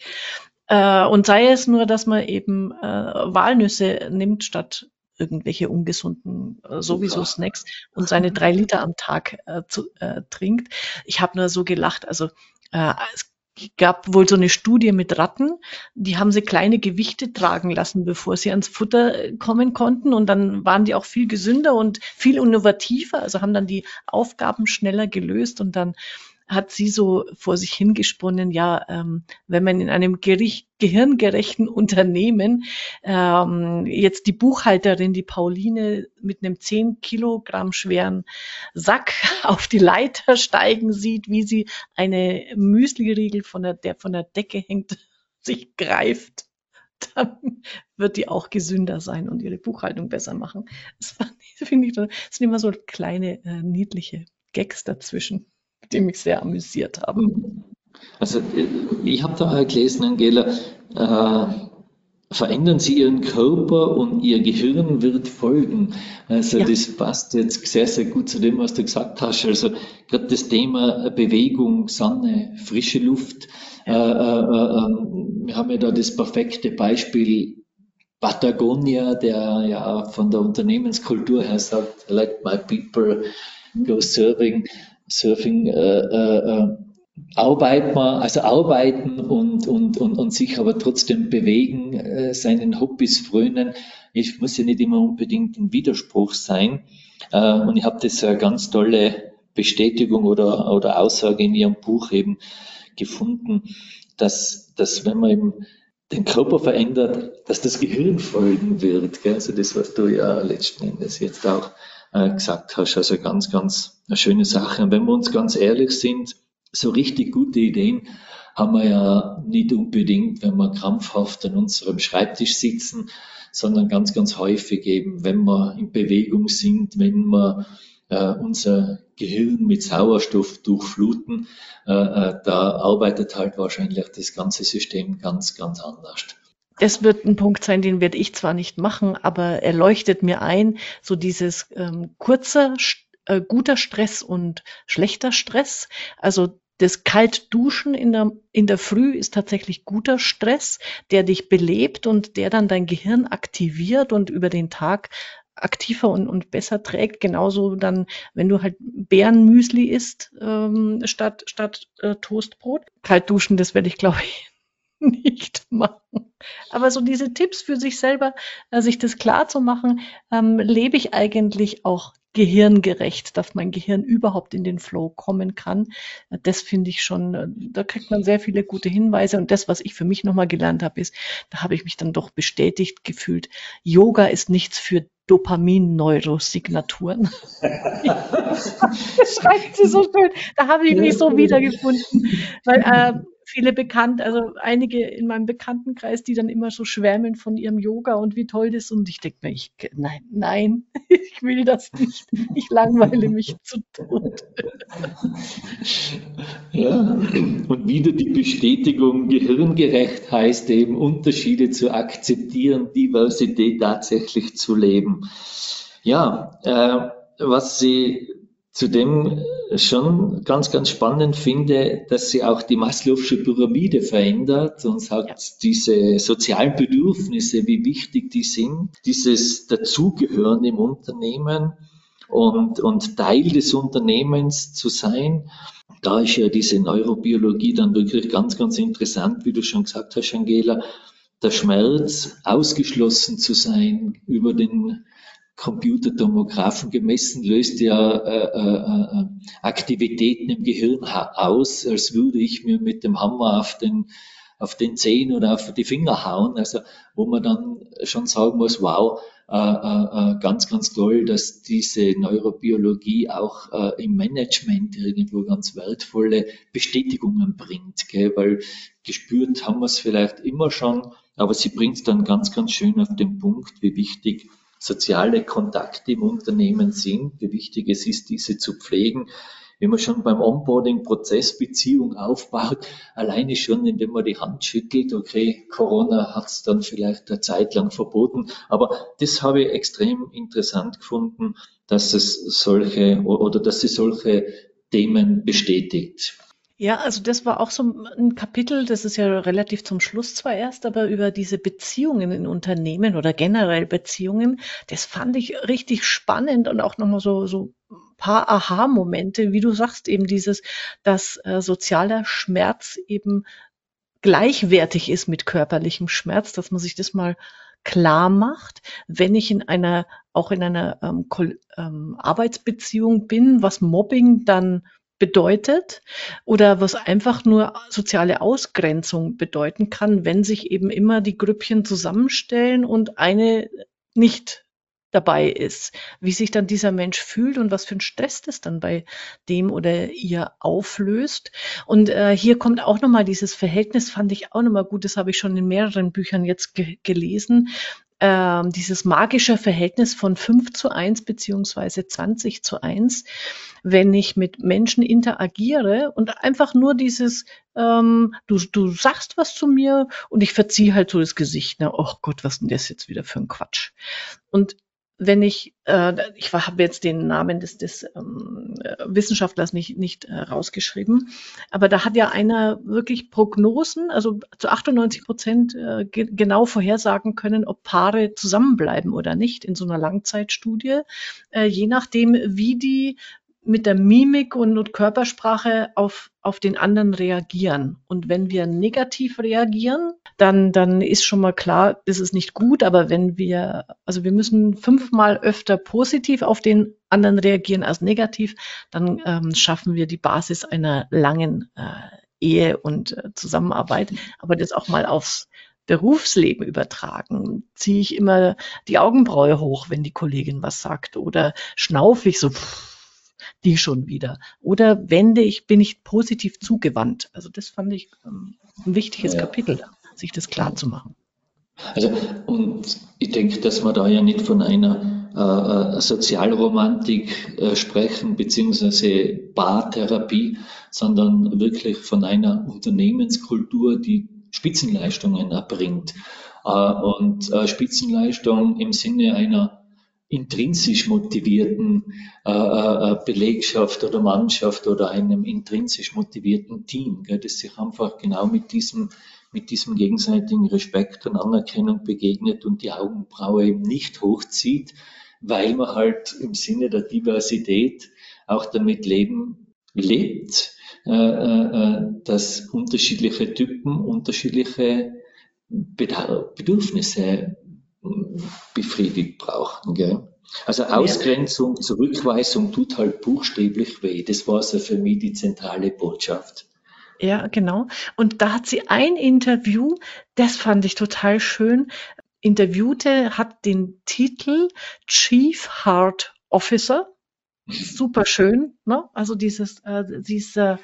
[0.67, 6.81] Äh, und sei es nur, dass man eben äh, Walnüsse nimmt statt irgendwelche ungesunden äh,
[6.81, 10.73] sowieso Snacks und seine drei Liter am Tag äh, zu, äh, trinkt.
[11.05, 12.07] Ich habe nur so gelacht.
[12.07, 12.29] Also
[12.71, 13.31] äh, es
[13.77, 15.51] gab wohl so eine Studie mit Ratten,
[15.93, 20.13] die haben sie kleine Gewichte tragen lassen, bevor sie ans Futter äh, kommen konnten.
[20.13, 24.67] Und dann waren die auch viel gesünder und viel innovativer, also haben dann die Aufgaben
[24.67, 25.95] schneller gelöst und dann
[26.47, 32.65] hat sie so vor sich hingesponnen, ja, ähm, wenn man in einem Gericht, gehirngerechten Unternehmen
[33.03, 38.25] ähm, jetzt die Buchhalterin, die Pauline, mit einem 10 Kilogramm schweren
[38.73, 44.23] Sack auf die Leiter steigen sieht, wie sie eine Müsliriegel von der, der von der
[44.23, 44.97] Decke hängt,
[45.41, 46.45] sich greift,
[47.13, 47.61] dann
[47.97, 50.65] wird die auch gesünder sein und ihre Buchhaltung besser machen.
[50.99, 51.15] Das
[51.69, 55.51] finde ich, das sind immer so kleine, äh, niedliche Gags dazwischen
[55.91, 57.63] die mich sehr amüsiert haben.
[58.19, 58.41] Also
[59.03, 60.47] ich habe da gelesen, Angela,
[60.95, 61.47] äh,
[62.31, 65.93] verändern Sie Ihren Körper und Ihr Gehirn wird folgen.
[66.27, 66.65] Also ja.
[66.65, 69.45] das passt jetzt sehr, sehr gut zu dem, was du gesagt hast.
[69.45, 69.71] Also
[70.09, 73.47] gerade das Thema Bewegung, Sonne, frische Luft.
[73.85, 77.63] Äh, äh, äh, wir haben ja da das perfekte Beispiel
[78.19, 83.23] Patagonia, der ja von der Unternehmenskultur her sagt, let my people
[83.85, 84.65] go surfing.
[85.07, 86.77] Surfing äh, äh, äh,
[87.35, 93.19] arbeitet man, also arbeiten und, und, und, und sich aber trotzdem bewegen, äh, seinen Hobbys
[93.19, 93.73] frönen.
[94.13, 96.83] Ich muss ja nicht immer unbedingt ein Widerspruch sein.
[97.31, 102.11] Äh, und ich habe das eine ganz tolle Bestätigung oder, oder Aussage in Ihrem Buch
[102.11, 102.37] eben
[102.97, 103.63] gefunden,
[104.17, 105.53] dass, dass wenn man eben
[106.11, 109.23] den Körper verändert, dass das Gehirn folgen wird.
[109.23, 109.33] Gell?
[109.35, 111.71] Also das, was du ja letzten Endes jetzt auch
[112.15, 112.95] äh, gesagt hast.
[112.97, 114.83] Also ganz, ganz eine schöne Sache.
[114.83, 116.35] Und wenn wir uns ganz ehrlich sind,
[116.71, 118.07] so richtig gute Ideen
[118.55, 123.09] haben wir ja nicht unbedingt, wenn wir krampfhaft an unserem Schreibtisch sitzen,
[123.51, 127.65] sondern ganz, ganz häufig eben, wenn wir in Bewegung sind, wenn wir
[128.07, 131.47] äh, unser Gehirn mit Sauerstoff durchfluten,
[131.85, 136.25] äh, äh, da arbeitet halt wahrscheinlich das ganze System ganz, ganz anders
[136.79, 140.41] das wird ein Punkt sein, den werde ich zwar nicht machen, aber er leuchtet mir
[140.41, 142.75] ein, so dieses ähm, kurze,
[143.25, 145.87] äh, guter Stress und schlechter Stress.
[146.17, 150.79] Also das Kaltduschen in der, in der Früh ist tatsächlich guter Stress,
[151.11, 155.09] der dich belebt und der dann dein Gehirn aktiviert und über den Tag
[155.55, 157.21] aktiver und, und besser trägt.
[157.21, 162.81] Genauso dann, wenn du halt Bärenmüsli isst ähm, statt, statt äh, Toastbrot.
[163.03, 164.51] Kaltduschen, das werde ich, glaube ich,
[164.99, 166.33] nicht machen.
[166.69, 168.33] Aber so diese Tipps für sich selber,
[168.71, 174.03] äh, sich das klar zu machen, ähm, lebe ich eigentlich auch gehirngerecht, dass mein Gehirn
[174.03, 175.87] überhaupt in den Flow kommen kann.
[176.29, 179.37] Äh, das finde ich schon, äh, da kriegt man sehr viele gute Hinweise.
[179.37, 181.15] Und das, was ich für mich nochmal gelernt habe, ist,
[181.49, 183.49] da habe ich mich dann doch bestätigt gefühlt,
[183.83, 187.31] Yoga ist nichts für Dopamin-Neurosignaturen.
[187.61, 187.61] das
[189.41, 190.29] schreibt sie so schön.
[190.55, 192.29] Da habe ich mich so wiedergefunden.
[192.63, 193.13] Weil äh,
[193.45, 198.15] viele bekannt, also einige in meinem Bekanntenkreis, die dann immer so schwärmen von ihrem Yoga
[198.15, 198.91] und wie toll das ist.
[198.91, 202.25] Und ich denke mir, ich, nein, nein, ich will das nicht.
[202.55, 204.43] Ich langweile mich zu Tod.
[206.71, 206.99] Ja,
[207.67, 215.29] und wieder die Bestätigung, gehirngerecht heißt eben, Unterschiede zu akzeptieren, Diversität tatsächlich zu leben.
[216.03, 218.34] Ja, äh, was Sie
[218.75, 219.41] zudem
[219.77, 225.55] schon ganz, ganz spannend finde, dass sie auch die Maslow'sche Pyramide verändert und sagt, ja.
[225.63, 231.71] diese sozialen Bedürfnisse, wie wichtig die sind, dieses Dazugehören im Unternehmen
[232.27, 235.49] und, und Teil des Unternehmens zu sein.
[236.01, 240.35] Da ist ja diese Neurobiologie dann wirklich ganz, ganz interessant, wie du schon gesagt hast,
[240.35, 240.83] Angela.
[241.41, 245.05] Der Schmerz, ausgeschlossen zu sein über den
[245.55, 249.25] Computertomographen gemessen, löst ja äh, äh, äh,
[249.61, 254.07] Aktivitäten im Gehirn aus, als würde ich mir mit dem Hammer auf den,
[254.59, 256.57] auf den Zehen oder auf die Finger hauen.
[256.57, 256.79] Also
[257.15, 262.19] wo man dann schon sagen muss, wow, äh, äh, äh ganz, ganz toll, dass diese
[262.19, 268.33] Neurobiologie auch äh, im Management irgendwo ganz wertvolle Bestätigungen bringt, gell?
[268.35, 268.59] weil
[269.05, 272.99] gespürt haben wir es vielleicht immer schon, aber sie bringt es dann ganz, ganz schön
[272.99, 274.49] auf den Punkt, wie wichtig
[274.85, 279.29] soziale Kontakte im Unternehmen sind, wie wichtig es ist, diese zu pflegen.
[279.79, 285.65] Wenn man schon beim Onboarding-Prozess Beziehung aufbaut, alleine schon, indem man die Hand schüttelt, okay,
[285.69, 290.99] Corona hat es dann vielleicht eine Zeit lang verboten, aber das habe ich extrem interessant
[290.99, 291.55] gefunden,
[291.87, 294.47] dass es solche oder dass sie solche
[294.91, 296.37] Themen bestätigt.
[296.77, 297.83] Ja, also das war auch so
[298.17, 302.45] ein Kapitel, das ist ja relativ zum Schluss zwar erst, aber über diese Beziehungen in
[302.45, 307.97] Unternehmen oder generell Beziehungen, das fand ich richtig spannend und auch nochmal so, so ein
[308.17, 310.63] paar Aha-Momente, wie du sagst, eben dieses,
[311.03, 313.45] dass äh, sozialer Schmerz eben
[314.21, 317.37] gleichwertig ist mit körperlichem Schmerz, dass man sich das mal
[317.85, 321.29] klar macht, wenn ich in einer, auch in einer ähm,
[321.77, 324.83] ähm, Arbeitsbeziehung bin, was Mobbing dann
[325.17, 326.01] bedeutet
[326.43, 332.85] oder was einfach nur soziale Ausgrenzung bedeuten kann, wenn sich eben immer die Grüppchen zusammenstellen
[332.85, 333.69] und eine
[334.13, 334.65] nicht
[335.15, 338.81] dabei ist, wie sich dann dieser Mensch fühlt und was für ein Stress das dann
[338.81, 339.05] bei
[339.47, 341.51] dem oder ihr auflöst.
[341.85, 345.29] Und äh, hier kommt auch nochmal dieses Verhältnis, fand ich auch nochmal gut, das habe
[345.29, 347.69] ich schon in mehreren Büchern jetzt ge gelesen,
[348.19, 353.25] ähm, dieses magische Verhältnis von 5 zu 1 beziehungsweise 20 zu 1,
[353.83, 359.67] wenn ich mit Menschen interagiere und einfach nur dieses, ähm, du, du sagst was zu
[359.67, 361.91] mir und ich verziehe halt so das Gesicht, ne?
[361.93, 363.91] oh Gott, was ist denn das jetzt wieder für ein Quatsch?
[364.49, 364.77] Und
[365.17, 368.75] wenn ich, äh, ich habe jetzt den Namen des, des ähm,
[369.05, 371.29] Wissenschaftlers nicht, nicht äh, rausgeschrieben,
[371.71, 377.35] aber da hat ja einer wirklich Prognosen, also zu 98 Prozent äh, ge genau vorhersagen
[377.35, 381.01] können, ob Paare zusammenbleiben oder nicht in so einer Langzeitstudie,
[381.51, 383.17] äh, je nachdem, wie die
[383.67, 387.97] mit der Mimik und, und Körpersprache auf, auf den anderen reagieren.
[388.07, 392.83] Und wenn wir negativ reagieren, dann, dann ist schon mal klar, das ist nicht gut.
[392.83, 398.55] Aber wenn wir, also wir müssen fünfmal öfter positiv auf den anderen reagieren als negativ,
[398.91, 401.81] dann ähm, schaffen wir die Basis einer langen äh,
[402.39, 404.13] Ehe und äh, Zusammenarbeit.
[404.39, 405.49] Aber das auch mal aufs
[405.87, 407.69] Berufsleben übertragen.
[407.75, 408.55] Ziehe ich immer
[408.87, 412.49] die Augenbraue hoch, wenn die Kollegin was sagt oder schnaufe ich so.
[412.49, 412.94] Pff,
[413.65, 414.39] die schon wieder?
[414.61, 417.29] Oder wende ich, bin ich positiv zugewandt?
[417.33, 419.41] Also das fand ich ähm, ein wichtiges ja.
[419.41, 419.81] Kapitel,
[420.15, 421.15] sich das klar zu machen.
[421.93, 422.09] Also,
[422.45, 428.37] und ich denke, dass wir da ja nicht von einer äh, äh Sozialromantik äh, sprechen,
[428.37, 430.57] beziehungsweise Bartherapie,
[430.89, 436.13] sondern wirklich von einer Unternehmenskultur, die Spitzenleistungen erbringt.
[436.63, 439.84] Äh, und Spitzenleistung im Sinne einer
[440.27, 442.13] intrinsisch motivierten
[442.45, 448.17] äh, äh, äh, Belegschaft oder Mannschaft oder einem intrinsisch motivierten Team, gell, das sich einfach
[448.17, 449.09] genau mit diesem,
[449.51, 454.95] mit diesem gegenseitigen Respekt und Anerkennung begegnet und die Augenbraue eben nicht hochzieht,
[455.41, 458.09] weil man halt im Sinne der Diversität
[458.47, 460.73] auch damit leben, lebt,
[461.05, 465.13] äh, äh, äh dass unterschiedliche Typen unterschiedliche
[465.69, 467.57] Bedürfnisse
[468.73, 469.93] befriedigt brauchen.
[469.93, 470.27] Gell?
[470.65, 474.23] Also Ausgrenzung, Zurückweisung tut halt buchstäblich weh.
[474.23, 476.67] Das war so für mich die zentrale Botschaft.
[477.19, 477.87] Ja, genau.
[478.15, 479.95] Und da hat sie ein Interview,
[480.35, 481.91] das fand ich total schön.
[482.41, 484.67] Interviewte hat den Titel
[485.07, 487.15] Chief Heart Officer
[487.67, 489.09] super schön, ne?
[489.13, 490.77] Also dieses, äh, sie ist äh,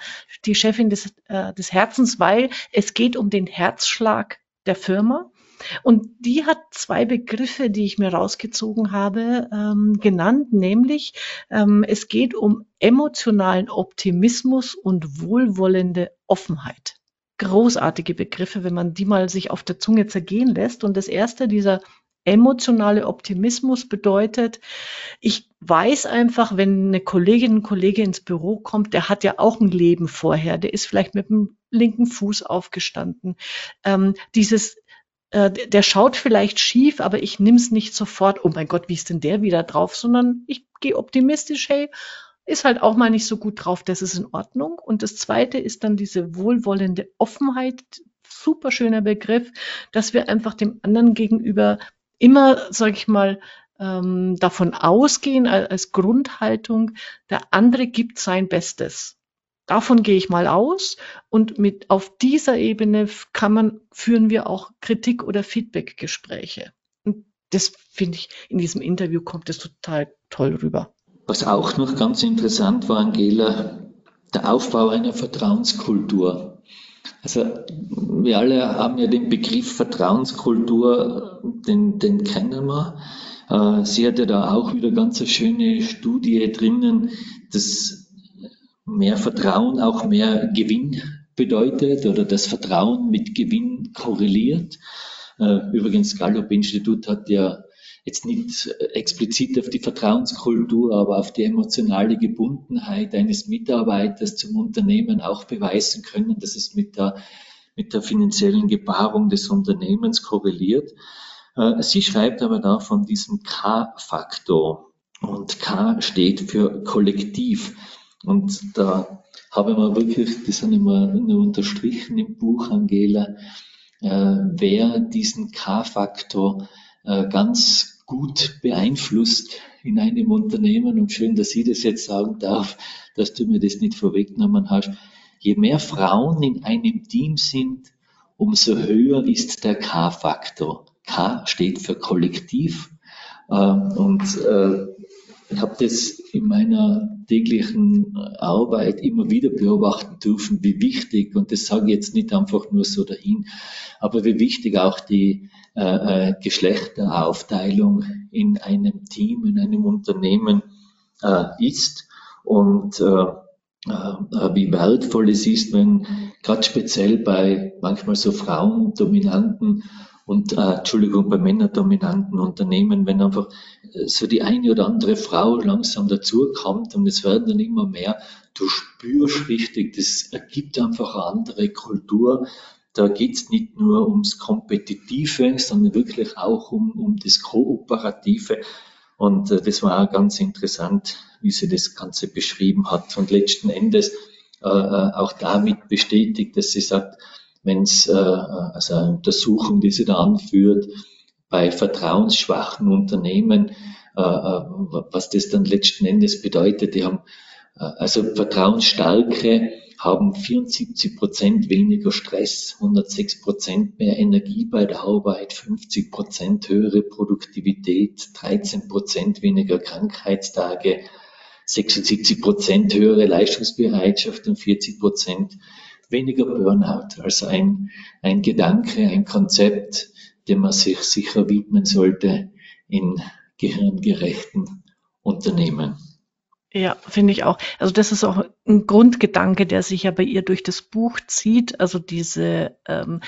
[0.46, 5.31] die Chefin des, äh, des Herzens, weil es geht um den Herzschlag der Firma.
[5.84, 11.14] Und die hat zwei Begriffe, die ich mir rausgezogen habe, ähm, genannt, nämlich
[11.50, 16.96] ähm, es geht um emotionalen Optimismus und wohlwollende Offenheit.
[17.38, 20.84] Großartige Begriffe, wenn man die mal sich auf der Zunge zergehen lässt.
[20.84, 21.82] Und das erste, dieser
[22.24, 24.60] emotionale Optimismus bedeutet,
[25.20, 29.60] ich weiß einfach, wenn eine Kollegin, ein Kollege ins Büro kommt, der hat ja auch
[29.60, 33.36] ein Leben vorher, der ist vielleicht mit dem linken Fuß aufgestanden.
[33.84, 34.78] Ähm, dieses
[35.32, 39.10] äh, der schaut vielleicht schief, aber ich es nicht sofort, oh mein Gott, wie ist
[39.10, 41.90] denn der wieder drauf, sondern ich gehe optimistisch, hey,
[42.46, 44.80] ist halt auch mal nicht so gut drauf, das ist in Ordnung.
[44.84, 47.82] Und das zweite ist dann diese wohlwollende Offenheit,
[48.28, 49.52] super schöner Begriff,
[49.92, 51.80] dass wir einfach dem anderen gegenüber
[52.18, 53.40] immer, sag ich mal,
[53.80, 56.92] ähm, davon ausgehen als Grundhaltung,
[57.30, 59.18] der andere gibt sein Bestes.
[59.72, 60.98] Davon gehe ich mal aus
[61.30, 66.74] und mit auf dieser Ebene kann man, führen wir auch Kritik- oder Feedback-Gespräche.
[67.06, 70.94] Und das finde ich, in diesem Interview kommt das total toll rüber.
[71.26, 73.94] Was auch noch ganz interessant war, Angela,
[74.34, 76.62] der Aufbau einer Vertrauenskultur.
[77.24, 82.98] Also wir alle haben ja den Begriff Vertrauenskultur, den, den kennen wir.
[83.50, 87.12] Äh, sie hat ja da auch wieder ganz eine schöne Studie drinnen,
[87.54, 88.01] dass
[88.98, 91.02] mehr Vertrauen auch mehr Gewinn
[91.36, 94.78] bedeutet oder das Vertrauen mit Gewinn korreliert.
[95.40, 97.64] Äh, übrigens, Gallup-Institut hat ja
[98.04, 105.22] jetzt nicht explizit auf die Vertrauenskultur, aber auf die emotionale Gebundenheit eines Mitarbeiters zum Unternehmen
[105.22, 107.18] auch beweisen können, dass es mit der,
[107.76, 110.92] mit der finanziellen Gebarung des Unternehmens korreliert.
[111.56, 114.88] Äh, sie schreibt aber da von diesem K-Faktor.
[115.22, 117.76] Und K steht für Kollektiv.
[118.24, 123.36] Und da habe ich mir wirklich, das habe ich mir nur unterstrichen im Buch, Angela,
[124.02, 126.70] äh, wer diesen K-Faktor
[127.04, 129.54] äh, ganz gut beeinflusst
[129.84, 131.00] in einem Unternehmen.
[131.00, 132.78] Und schön, dass ich das jetzt sagen darf,
[133.16, 134.92] dass du mir das nicht vorweggenommen hast.
[135.40, 137.92] Je mehr Frauen in einem Team sind,
[138.38, 140.86] umso höher ist der K-Faktor.
[141.06, 142.92] K steht für Kollektiv.
[143.50, 144.91] Äh, und äh,
[145.52, 151.66] ich habe das in meiner täglichen Arbeit immer wieder beobachten dürfen, wie wichtig, und das
[151.66, 153.46] sage ich jetzt nicht einfach nur so dahin,
[154.00, 160.64] aber wie wichtig auch die äh, äh Geschlechteraufteilung in einem Team, in einem Unternehmen
[161.22, 162.08] äh, ist.
[162.44, 163.26] Und äh,
[163.88, 166.06] äh, wie wertvoll es ist, wenn
[166.44, 169.84] gerade speziell bei manchmal so frauendominanten
[170.32, 173.50] und äh, Entschuldigung, bei männerdominanten Unternehmen, wenn einfach
[173.92, 178.18] äh, so die eine oder andere Frau langsam dazukommt und es werden dann immer mehr,
[178.54, 182.48] du spürst richtig, das ergibt einfach eine andere Kultur.
[182.94, 188.62] Da geht's nicht nur ums Kompetitive, sondern wirklich auch um, um das Kooperative.
[189.18, 193.18] Und äh, das war auch ganz interessant, wie sie das Ganze beschrieben hat.
[193.18, 194.12] Und letzten Endes
[194.64, 197.22] äh, äh auch damit bestätigt, dass sie sagt,
[197.64, 200.86] wenn es, äh, also eine Untersuchung, die sie da anführt,
[201.50, 203.70] bei vertrauensschwachen Unternehmen,
[204.16, 204.64] äh, äh,
[205.12, 207.20] was das dann letzten Endes bedeutet, die haben,
[207.76, 215.54] äh, also vertrauensstarke haben 74 Prozent weniger Stress, 106 Prozent mehr Energie bei der Arbeit,
[215.54, 221.02] 50 Prozent höhere Produktivität, 13 Prozent weniger Krankheitstage,
[221.66, 225.58] 76 Prozent höhere Leistungsbereitschaft und 40 Prozent
[226.12, 227.22] weniger Burnout.
[227.22, 227.90] Also ein,
[228.22, 230.10] ein Gedanke, ein Konzept,
[230.48, 232.52] dem man sich sicher widmen sollte
[232.88, 233.22] in
[233.58, 234.84] gehirngerechten
[235.22, 235.98] Unternehmen.
[236.74, 237.58] Ja, finde ich auch.
[237.80, 241.80] Also das ist auch ein Grundgedanke, der sich ja bei ihr durch das Buch zieht.
[241.82, 243.20] Also diese ähm,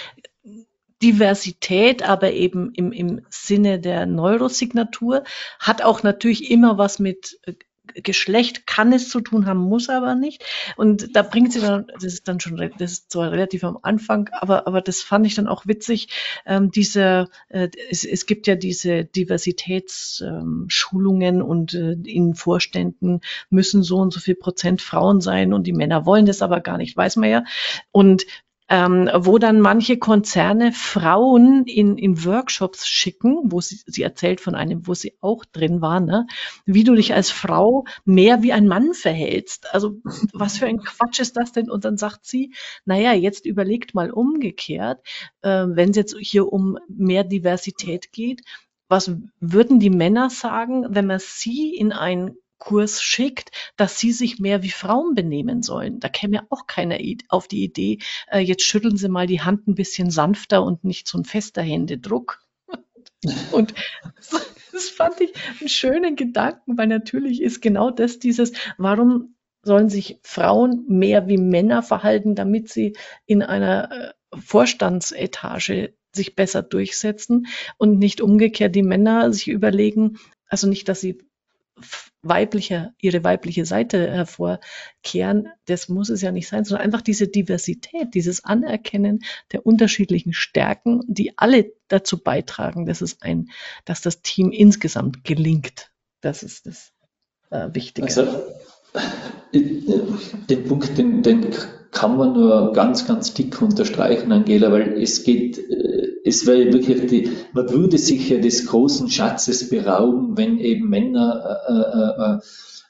[1.01, 5.23] Diversität, aber eben im, im Sinne der Neurosignatur,
[5.59, 7.53] hat auch natürlich immer was mit äh,
[7.95, 10.45] Geschlecht kann es zu tun haben, muss aber nicht.
[10.77, 14.29] Und da bringt sie dann, das ist dann schon, das ist zwar relativ am Anfang,
[14.31, 16.07] aber, aber das fand ich dann auch witzig,
[16.45, 23.19] ähm, diese, äh, es, es gibt ja diese Diversitätsschulungen ähm, und äh, in Vorständen
[23.49, 26.77] müssen so und so viel Prozent Frauen sein und die Männer wollen das aber gar
[26.77, 27.43] nicht, weiß man ja.
[27.91, 28.25] Und
[28.74, 34.55] ähm, wo dann manche Konzerne Frauen in, in Workshops schicken, wo sie, sie erzählt von
[34.55, 36.26] einem, wo sie auch drin war, ne,
[36.65, 39.71] wie du dich als Frau mehr wie ein Mann verhältst.
[39.76, 39.97] Also
[40.34, 41.69] was für ein Quatsch ist das denn?
[41.69, 45.05] Und dann sagt sie, naja, jetzt überlegt mal umgekehrt,
[45.43, 48.41] äh, wenn es jetzt hier um mehr Diversität geht,
[48.89, 54.39] was würden die Männer sagen, wenn man sie in ein Kurs schickt, dass sie sich
[54.39, 55.99] mehr wie Frauen benehmen sollen.
[55.99, 56.97] Da käme ja auch keiner
[57.28, 57.99] auf die Idee,
[58.32, 61.61] äh, jetzt schütteln Sie mal die Hand ein bisschen sanfter und nicht so ein fester
[61.61, 62.41] Händedruck.
[63.51, 63.74] Und
[64.72, 70.20] das fand ich einen schönen Gedanken, weil natürlich ist genau das dieses, warum sollen sich
[70.24, 72.95] Frauen mehr wie Männer verhalten, damit sie
[73.26, 77.47] in einer äh, Vorstandsetage sich besser durchsetzen
[77.78, 81.18] und nicht umgekehrt die Männer sich überlegen, also nicht, dass sie
[82.21, 88.13] weibliche, ihre weibliche Seite hervorkehren, das muss es ja nicht sein, sondern einfach diese Diversität,
[88.13, 93.49] dieses Anerkennen der unterschiedlichen Stärken, die alle dazu beitragen, dass es ein,
[93.86, 95.91] dass das Team insgesamt gelingt.
[96.21, 96.93] Das ist das
[97.49, 98.07] äh, Wichtige.
[98.07, 98.43] Also,
[99.54, 101.48] den Punkt, den, den
[101.91, 107.08] kann man nur ganz, ganz dick unterstreichen, Angela, weil es geht äh, es wäre wirklich
[107.08, 112.39] die, man würde sich ja des großen Schatzes berauben, wenn eben Männer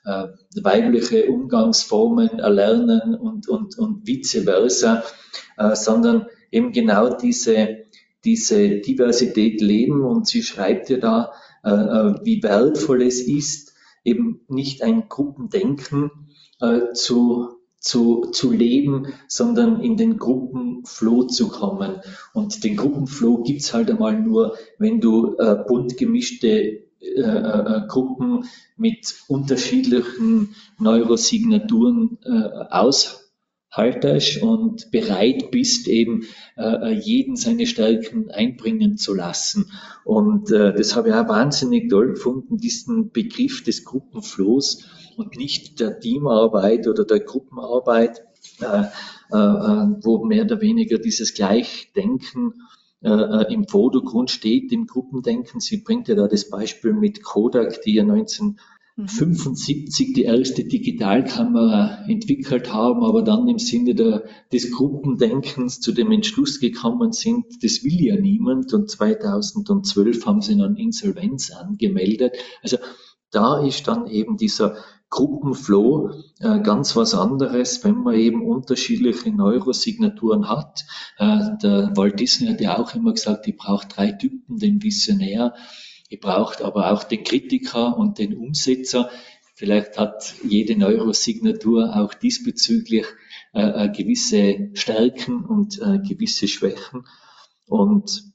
[0.06, 5.04] äh, äh, äh, äh, weibliche Umgangsformen erlernen und, und, und vice versa,
[5.58, 7.86] äh, sondern eben genau diese,
[8.24, 10.06] diese Diversität leben.
[10.06, 11.32] Und sie schreibt ja da,
[12.24, 13.73] wie wertvoll es ist,
[14.04, 16.12] eben nicht ein Gruppendenken
[16.60, 17.50] äh, zu
[17.84, 22.00] zu, zu leben, sondern in den Gruppenflow zu kommen.
[22.34, 26.48] Und den Gruppenflow gibt's halt einmal nur, wenn du äh, bunt gemischte
[27.04, 28.46] äh, äh, Gruppen
[28.78, 32.30] mit unterschiedlichen Neurosignaturen äh,
[33.74, 36.26] aushaltest und bereit bist, eben
[36.58, 39.72] äh, jeden seine Stärken einbringen zu lassen.
[40.04, 44.86] Und äh, das habe ich auch wahnsinnig toll gefunden, diesen Begriff des Gruppenflohs
[45.18, 48.24] und nicht der Teamarbeit oder der Gruppenarbeit,
[48.62, 48.84] äh,
[49.32, 49.36] äh,
[50.02, 52.54] wo mehr oder weniger dieses Gleichdenken
[53.02, 55.60] äh, äh im Vordergrund steht, im Gruppendenken.
[55.60, 58.04] Sie bringt ja da das Beispiel mit Kodak, die ja
[58.96, 66.12] 1975 die erste Digitalkamera entwickelt haben, aber dann im Sinne der, des Gruppendenkens zu dem
[66.12, 72.36] Entschluss gekommen sind, das will ja niemand und 2012 haben sie dann Insolvenz angemeldet.
[72.62, 72.78] Also
[73.32, 74.78] da ist dann eben dieser
[75.10, 80.86] Gruppenflow äh, ganz was anderes, wenn man eben unterschiedliche Neurosignaturen hat.
[81.18, 85.54] Äh, der Walt Disney hat ja auch immer gesagt, ich brauche drei Typen, den Visionär,
[86.14, 89.10] ihr braucht aber auch den Kritiker und den Umsetzer.
[89.56, 93.06] Vielleicht hat jede Neurosignatur auch diesbezüglich
[93.54, 97.08] äh, äh gewisse Stärken und äh, gewisse Schwächen.
[97.66, 98.32] Und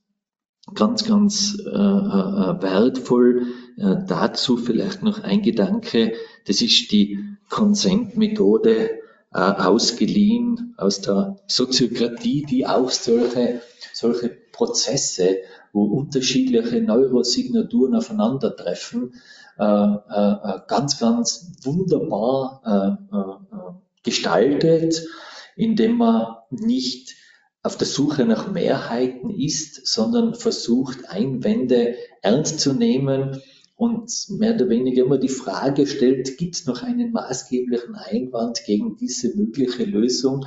[0.75, 6.15] ganz, ganz äh, äh, wertvoll äh, dazu vielleicht noch ein Gedanke,
[6.47, 8.91] das ist die Consent-Methode
[9.31, 13.61] ausgeliehen aus der Soziokratie, die auch solche,
[13.93, 15.37] solche Prozesse,
[15.73, 19.15] wo unterschiedliche Neurosignaturen aufeinandertreffen,
[19.59, 25.07] äh, äh, ganz, ganz wunderbar äh, äh, gestaltet,
[25.57, 27.17] indem man nicht
[27.63, 33.43] auf der Suche nach Mehrheiten ist, sondern versucht, Einwände ernst zu nehmen
[33.77, 38.97] und mehr oder weniger immer die Frage stellt, gibt es noch einen maßgeblichen Einwand gegen
[38.97, 40.47] diese mögliche Lösung?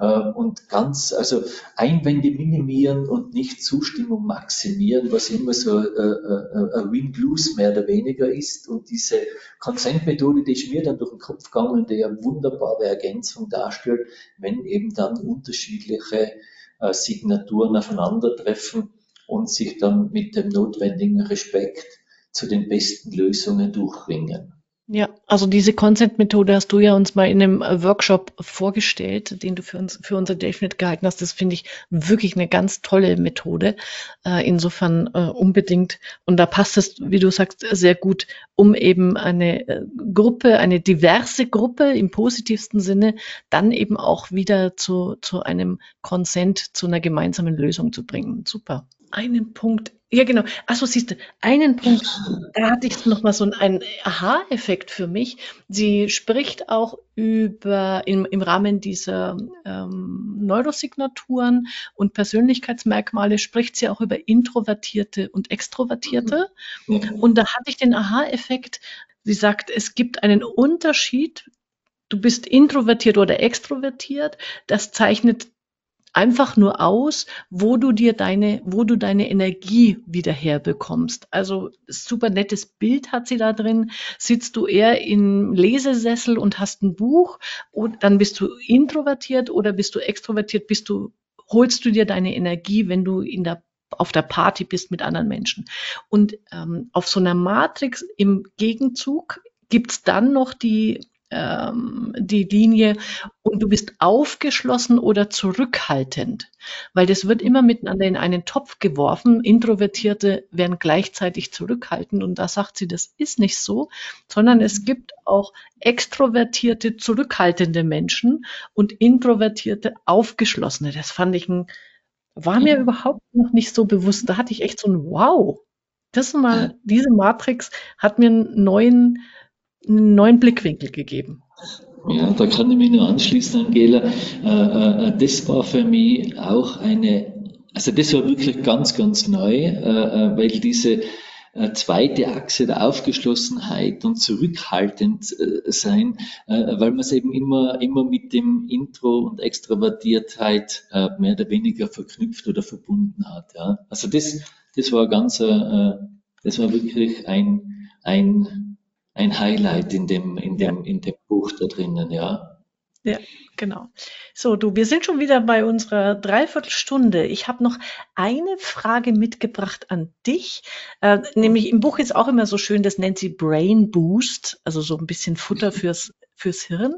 [0.00, 1.42] Äh, und ganz, also
[1.76, 7.86] Einwände minimieren und nicht Zustimmung maximieren, was immer so äh, äh, ein Win-Lose mehr oder
[7.86, 8.66] weniger ist.
[8.66, 9.18] Und diese
[9.58, 14.64] Consent-Methode, die ist mir dann durch den Kopf gegangen, die eine wunderbare Ergänzung darstellt, wenn
[14.64, 16.32] eben dann unterschiedliche
[16.92, 18.94] Signaturen aufeinandertreffen
[19.26, 21.84] und sich dann mit dem notwendigen Respekt
[22.32, 24.54] zu den besten Lösungen durchringen.
[24.92, 29.62] Ja, also diese Consent-Methode hast du ja uns mal in einem Workshop vorgestellt, den du
[29.62, 31.22] für uns für unser DelfNet gehalten hast.
[31.22, 33.76] Das finde ich wirklich eine ganz tolle Methode.
[34.26, 36.00] Äh, insofern äh, unbedingt.
[36.24, 38.26] Und da passt es, wie du sagst, sehr gut,
[38.56, 39.82] um eben eine äh,
[40.12, 43.14] Gruppe, eine diverse Gruppe im positivsten Sinne,
[43.48, 48.42] dann eben auch wieder zu, zu einem Consent, zu einer gemeinsamen Lösung zu bringen.
[48.44, 52.06] Super einen Punkt, ja genau, achso, siehst du, einen Punkt,
[52.54, 55.36] da hatte ich nochmal so einen Aha-Effekt für mich.
[55.68, 64.00] Sie spricht auch über, im, im Rahmen dieser ähm, Neurosignaturen und Persönlichkeitsmerkmale, spricht sie auch
[64.00, 66.48] über Introvertierte und Extrovertierte.
[66.86, 67.14] Mhm.
[67.20, 68.80] Und da hatte ich den Aha-Effekt,
[69.22, 71.44] sie sagt, es gibt einen Unterschied
[72.10, 74.36] du bist introvertiert oder extrovertiert,
[74.66, 75.46] das zeichnet
[76.12, 81.28] einfach nur aus, wo du dir deine, wo du deine Energie wieder herbekommst.
[81.30, 83.90] Also super nettes Bild hat sie da drin.
[84.18, 87.38] Sitzt du eher im Lesesessel und hast ein Buch
[87.70, 91.12] und dann bist du introvertiert oder bist du extrovertiert, bist du,
[91.48, 95.26] holst du dir deine Energie, wenn du in der auf der Party bist mit anderen
[95.26, 95.64] Menschen.
[96.08, 101.00] Und ähm, auf so einer Matrix im Gegenzug gibt's dann noch die
[101.30, 102.96] ähm, die Linie
[103.42, 106.50] und du bist aufgeschlossen oder zurückhaltend,
[106.92, 109.42] weil das wird immer miteinander in einen Topf geworfen.
[109.42, 113.88] Introvertierte werden gleichzeitig zurückhaltend und da sagt sie, das ist nicht so,
[114.28, 120.92] sondern es gibt auch extrovertierte, zurückhaltende Menschen und introvertierte, aufgeschlossene.
[120.92, 121.66] Das fand ich ein,
[122.34, 124.28] war mir überhaupt noch nicht so bewusst.
[124.28, 125.60] Da hatte ich echt so ein Wow.
[126.12, 129.22] Das mal, diese Matrix hat mir einen neuen,
[129.88, 131.42] einen neuen Blickwinkel gegeben.
[132.08, 134.02] Ja, da kann ich mich nur anschließen, Angela.
[134.42, 137.34] Äh, äh, das war für mich auch eine,
[137.74, 141.02] also das war wirklich ganz, ganz neu, äh, äh weil diese
[141.52, 146.16] äh, zweite Achse der Aufgeschlossenheit und zurückhaltend äh, sein,
[146.46, 150.84] weil man es eben immer, immer mit dem Intro und Extravertiertheit
[151.18, 153.52] mehr oder weniger verknüpft oder verbunden hat.
[153.54, 153.78] Ja.
[153.88, 154.40] Also das,
[154.76, 158.69] das war ganz, das war wirklich ein, ein
[159.14, 162.60] ein Highlight in dem, in dem, in dem Buch da drinnen, ja.
[163.02, 163.18] Ja,
[163.56, 163.86] genau.
[164.34, 167.24] So, du, wir sind schon wieder bei unserer Dreiviertelstunde.
[167.24, 167.78] Ich habe noch
[168.14, 170.62] eine Frage mitgebracht an dich.
[171.00, 174.82] Äh, nämlich im Buch ist auch immer so schön, das nennt sie Brain Boost, also
[174.82, 176.96] so ein bisschen Futter fürs, fürs Hirn.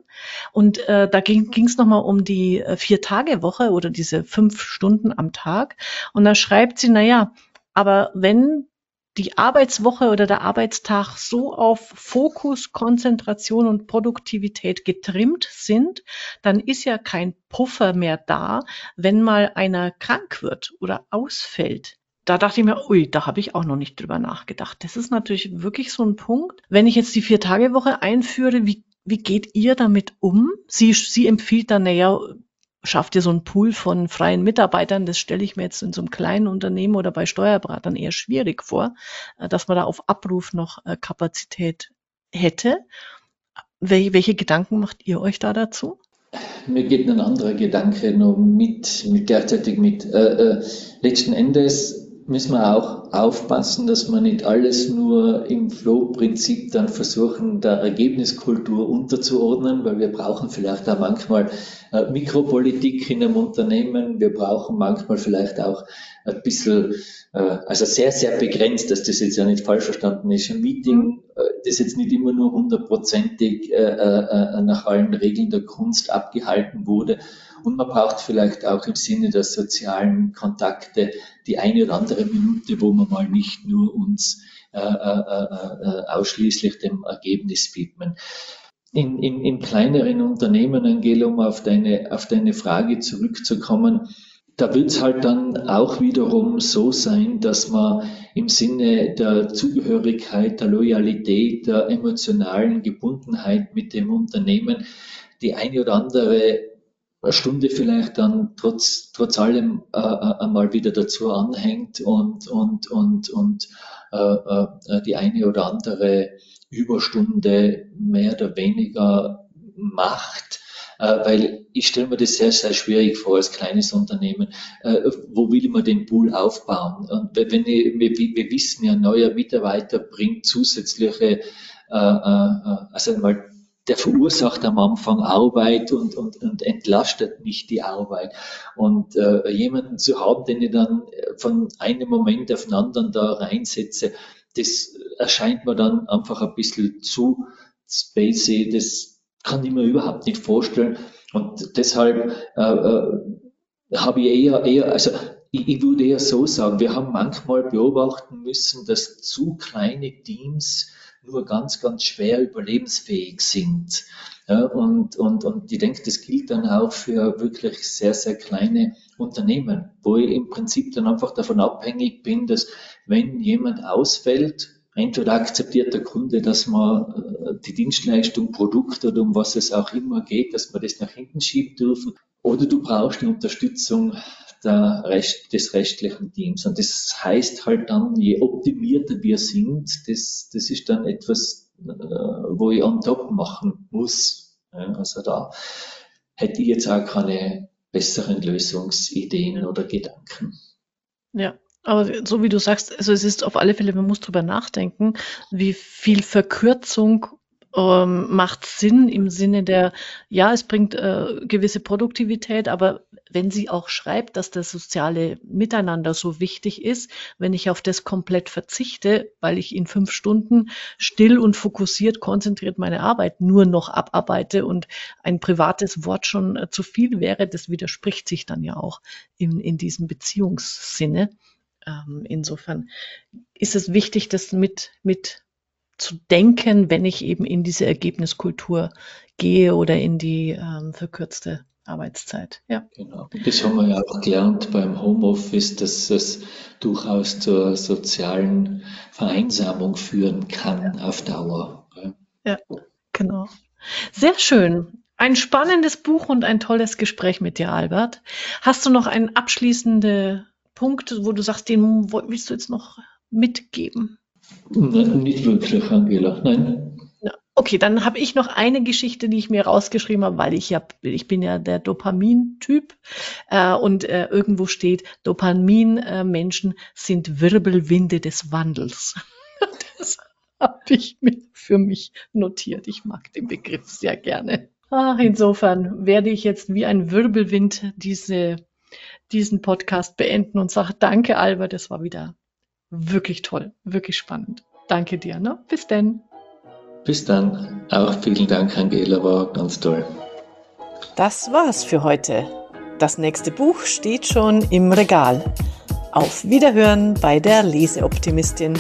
[0.52, 5.32] Und äh, da ging es nochmal um die äh, Vier-Tage-Woche oder diese fünf Stunden am
[5.32, 5.76] Tag.
[6.12, 7.32] Und da schreibt sie, naja,
[7.74, 8.66] aber wenn
[9.18, 16.02] die Arbeitswoche oder der Arbeitstag so auf Fokus, Konzentration und Produktivität getrimmt sind,
[16.40, 18.60] dann ist ja kein Puffer mehr da,
[18.96, 21.98] wenn mal einer krank wird oder ausfällt.
[22.24, 24.84] Da dachte ich mir, ui, da habe ich auch noch nicht drüber nachgedacht.
[24.84, 26.62] Das ist natürlich wirklich so ein Punkt.
[26.68, 30.52] Wenn ich jetzt die Vier-Tage-Woche einführe, wie, wie geht ihr damit um?
[30.68, 32.18] Sie, sie empfiehlt dann, naja,
[32.85, 35.07] schafft ihr so einen Pool von freien Mitarbeitern.
[35.07, 38.62] Das stelle ich mir jetzt in so einem kleinen Unternehmen oder bei Steuerberatern eher schwierig
[38.62, 38.95] vor,
[39.39, 41.93] äh, dass man da auf Abruf noch äh, Kapazität
[42.33, 42.78] hätte.
[43.80, 45.99] Welche, welche Gedanken macht ihr euch da dazu?
[46.66, 50.05] Mir geht ein anderer Gedanke noch mit, mit gleichzeitig mit.
[50.05, 50.64] Äh, äh,
[51.03, 57.61] letzten Endes müssen wir auch aufpassen, dass wir nicht alles nur im Flow-Prinzip dann versuchen,
[57.61, 61.51] der Ergebniskultur unterzuordnen, weil wir brauchen vielleicht auch manchmal
[61.93, 65.85] äh, Mikropolitik in einem Unternehmen, wir brauchen manchmal vielleicht auch
[66.24, 66.95] ein bisschen,
[67.35, 71.22] äh, also sehr, sehr begrenzt, dass das jetzt ja nicht falsch verstanden ist, ein Meeting,
[71.37, 77.18] äh, das jetzt nicht immer nur hundertprozentig nach allen Regeln der Kunst abgehalten wurde,
[77.64, 81.12] und man braucht vielleicht auch im Sinne der sozialen Kontakte
[81.46, 84.42] die eine oder andere Minute, wo man mal nicht nur uns
[84.72, 88.16] äh, äh, äh, ausschließlich dem Ergebnis widmen.
[88.92, 94.08] In, in, in kleineren Unternehmen, Angela, um auf deine, auf deine Frage zurückzukommen,
[94.56, 100.60] da wird es halt dann auch wiederum so sein, dass man im Sinne der Zugehörigkeit,
[100.60, 104.86] der Loyalität, der emotionalen Gebundenheit mit dem Unternehmen
[105.42, 106.72] die eine oder andere
[107.31, 113.31] Stunde vielleicht dann trotz, trotz allem äh, äh, einmal wieder dazu anhängt und, und, und,
[113.31, 113.68] und
[114.11, 116.31] äh, äh, die eine oder andere
[116.70, 120.61] Überstunde mehr oder weniger macht.
[120.99, 124.49] Äh, weil ich stelle mir das sehr, sehr schwierig vor als kleines Unternehmen.
[124.83, 125.03] Äh,
[125.33, 127.09] wo will man den Pool aufbauen?
[127.09, 131.41] Und wenn ich, wir, wir wissen ja, neuer Mitarbeiter bringt zusätzliche,
[131.89, 133.51] also einmal
[133.89, 138.33] der verursacht am Anfang Arbeit und, und, und entlastet nicht die Arbeit.
[138.76, 143.12] Und äh, jemanden zu haben, den ich dann äh, von einem Moment auf den anderen
[143.12, 144.12] da reinsetze,
[144.57, 147.47] das erscheint mir dann einfach ein bisschen zu
[147.89, 148.70] spacey.
[148.70, 150.99] Das kann ich mir überhaupt nicht vorstellen.
[151.33, 155.11] Und deshalb äh, äh, habe ich eher, eher, also
[155.51, 160.93] ich, ich würde eher so sagen, wir haben manchmal beobachten müssen, dass zu kleine Teams
[161.23, 164.05] nur ganz, ganz schwer überlebensfähig sind.
[164.49, 168.97] Ja, und, und, und ich denke, das gilt dann auch für wirklich sehr, sehr kleine
[169.16, 172.68] Unternehmen, wo ich im Prinzip dann einfach davon abhängig bin, dass
[173.07, 179.35] wenn jemand ausfällt, entweder akzeptiert der Kunde, dass man äh, die Dienstleistung, Produkt oder um
[179.35, 183.23] was es auch immer geht, dass man das nach hinten schieben dürfen, oder du brauchst
[183.23, 184.16] die Unterstützung
[184.64, 186.66] der Rest, des restlichen Teams.
[186.66, 191.90] Und das heißt halt dann, je optimierter wir sind, das, das ist dann etwas, äh,
[191.90, 194.58] wo ich on top machen muss.
[194.70, 195.50] Also da
[196.34, 200.58] hätte ich jetzt auch keine besseren Lösungsideen oder Gedanken.
[201.32, 204.42] Ja, aber so wie du sagst, also es ist auf alle Fälle, man muss drüber
[204.42, 205.14] nachdenken,
[205.50, 207.26] wie viel Verkürzung
[207.75, 209.93] ähm, macht Sinn im Sinne der,
[210.29, 216.12] ja, es bringt äh, gewisse Produktivität, aber wenn sie auch schreibt, dass das soziale Miteinander
[216.12, 221.39] so wichtig ist, wenn ich auf das komplett verzichte, weil ich in fünf Stunden still
[221.39, 224.87] und fokussiert, konzentriert meine Arbeit nur noch abarbeite und
[225.23, 229.01] ein privates Wort schon äh, zu viel wäre, das widerspricht sich dann ja auch
[229.39, 231.31] in, in diesem Beziehungssinne.
[231.87, 232.89] Ähm, insofern
[233.55, 235.43] ist es wichtig, das mit, mit
[236.03, 238.90] zu denken, wenn ich eben in diese Ergebniskultur
[239.38, 242.62] gehe oder in die ähm, verkürzte Arbeitszeit.
[242.68, 242.86] Ja.
[242.94, 243.28] Genau.
[243.44, 246.42] Das haben wir ja auch gelernt beim Homeoffice, dass es
[246.80, 251.05] durchaus zur sozialen Vereinsamung führen kann ja.
[251.05, 251.88] auf Dauer.
[252.44, 252.59] Ja,
[253.12, 253.46] genau.
[254.12, 255.05] Sehr schön.
[255.16, 258.22] Ein spannendes Buch und ein tolles Gespräch mit dir, Albert.
[258.61, 262.98] Hast du noch einen abschließenden Punkt, wo du sagst, den willst du jetzt noch
[263.30, 264.18] mitgeben?
[264.70, 266.82] Nicht wirklich, Angela, nein.
[267.55, 270.82] Okay, dann habe ich noch eine Geschichte, die ich mir rausgeschrieben habe, weil ich ja,
[271.03, 272.94] ich bin ja der Dopamin-Typ
[273.50, 279.16] äh, und äh, irgendwo steht, Dopamin-Menschen sind Wirbelwinde des Wandels.
[279.98, 280.16] das
[280.59, 282.88] habe ich mir für mich notiert.
[282.88, 284.70] Ich mag den Begriff sehr gerne.
[284.88, 288.57] Ach, insofern werde ich jetzt wie ein Wirbelwind diese,
[289.30, 292.34] diesen Podcast beenden und sage Danke, Albert, das war wieder
[292.93, 294.62] wirklich toll, wirklich spannend.
[294.88, 295.40] Danke dir.
[295.40, 295.59] Ne?
[295.68, 296.20] Bis denn.
[297.05, 297.82] Bis dann.
[297.90, 300.05] Auch vielen Dank, Angela, war ganz toll.
[301.16, 302.47] Das war's für heute.
[302.99, 305.43] Das nächste Buch steht schon im Regal.
[306.12, 308.78] Auf Wiederhören bei der Leseoptimistin.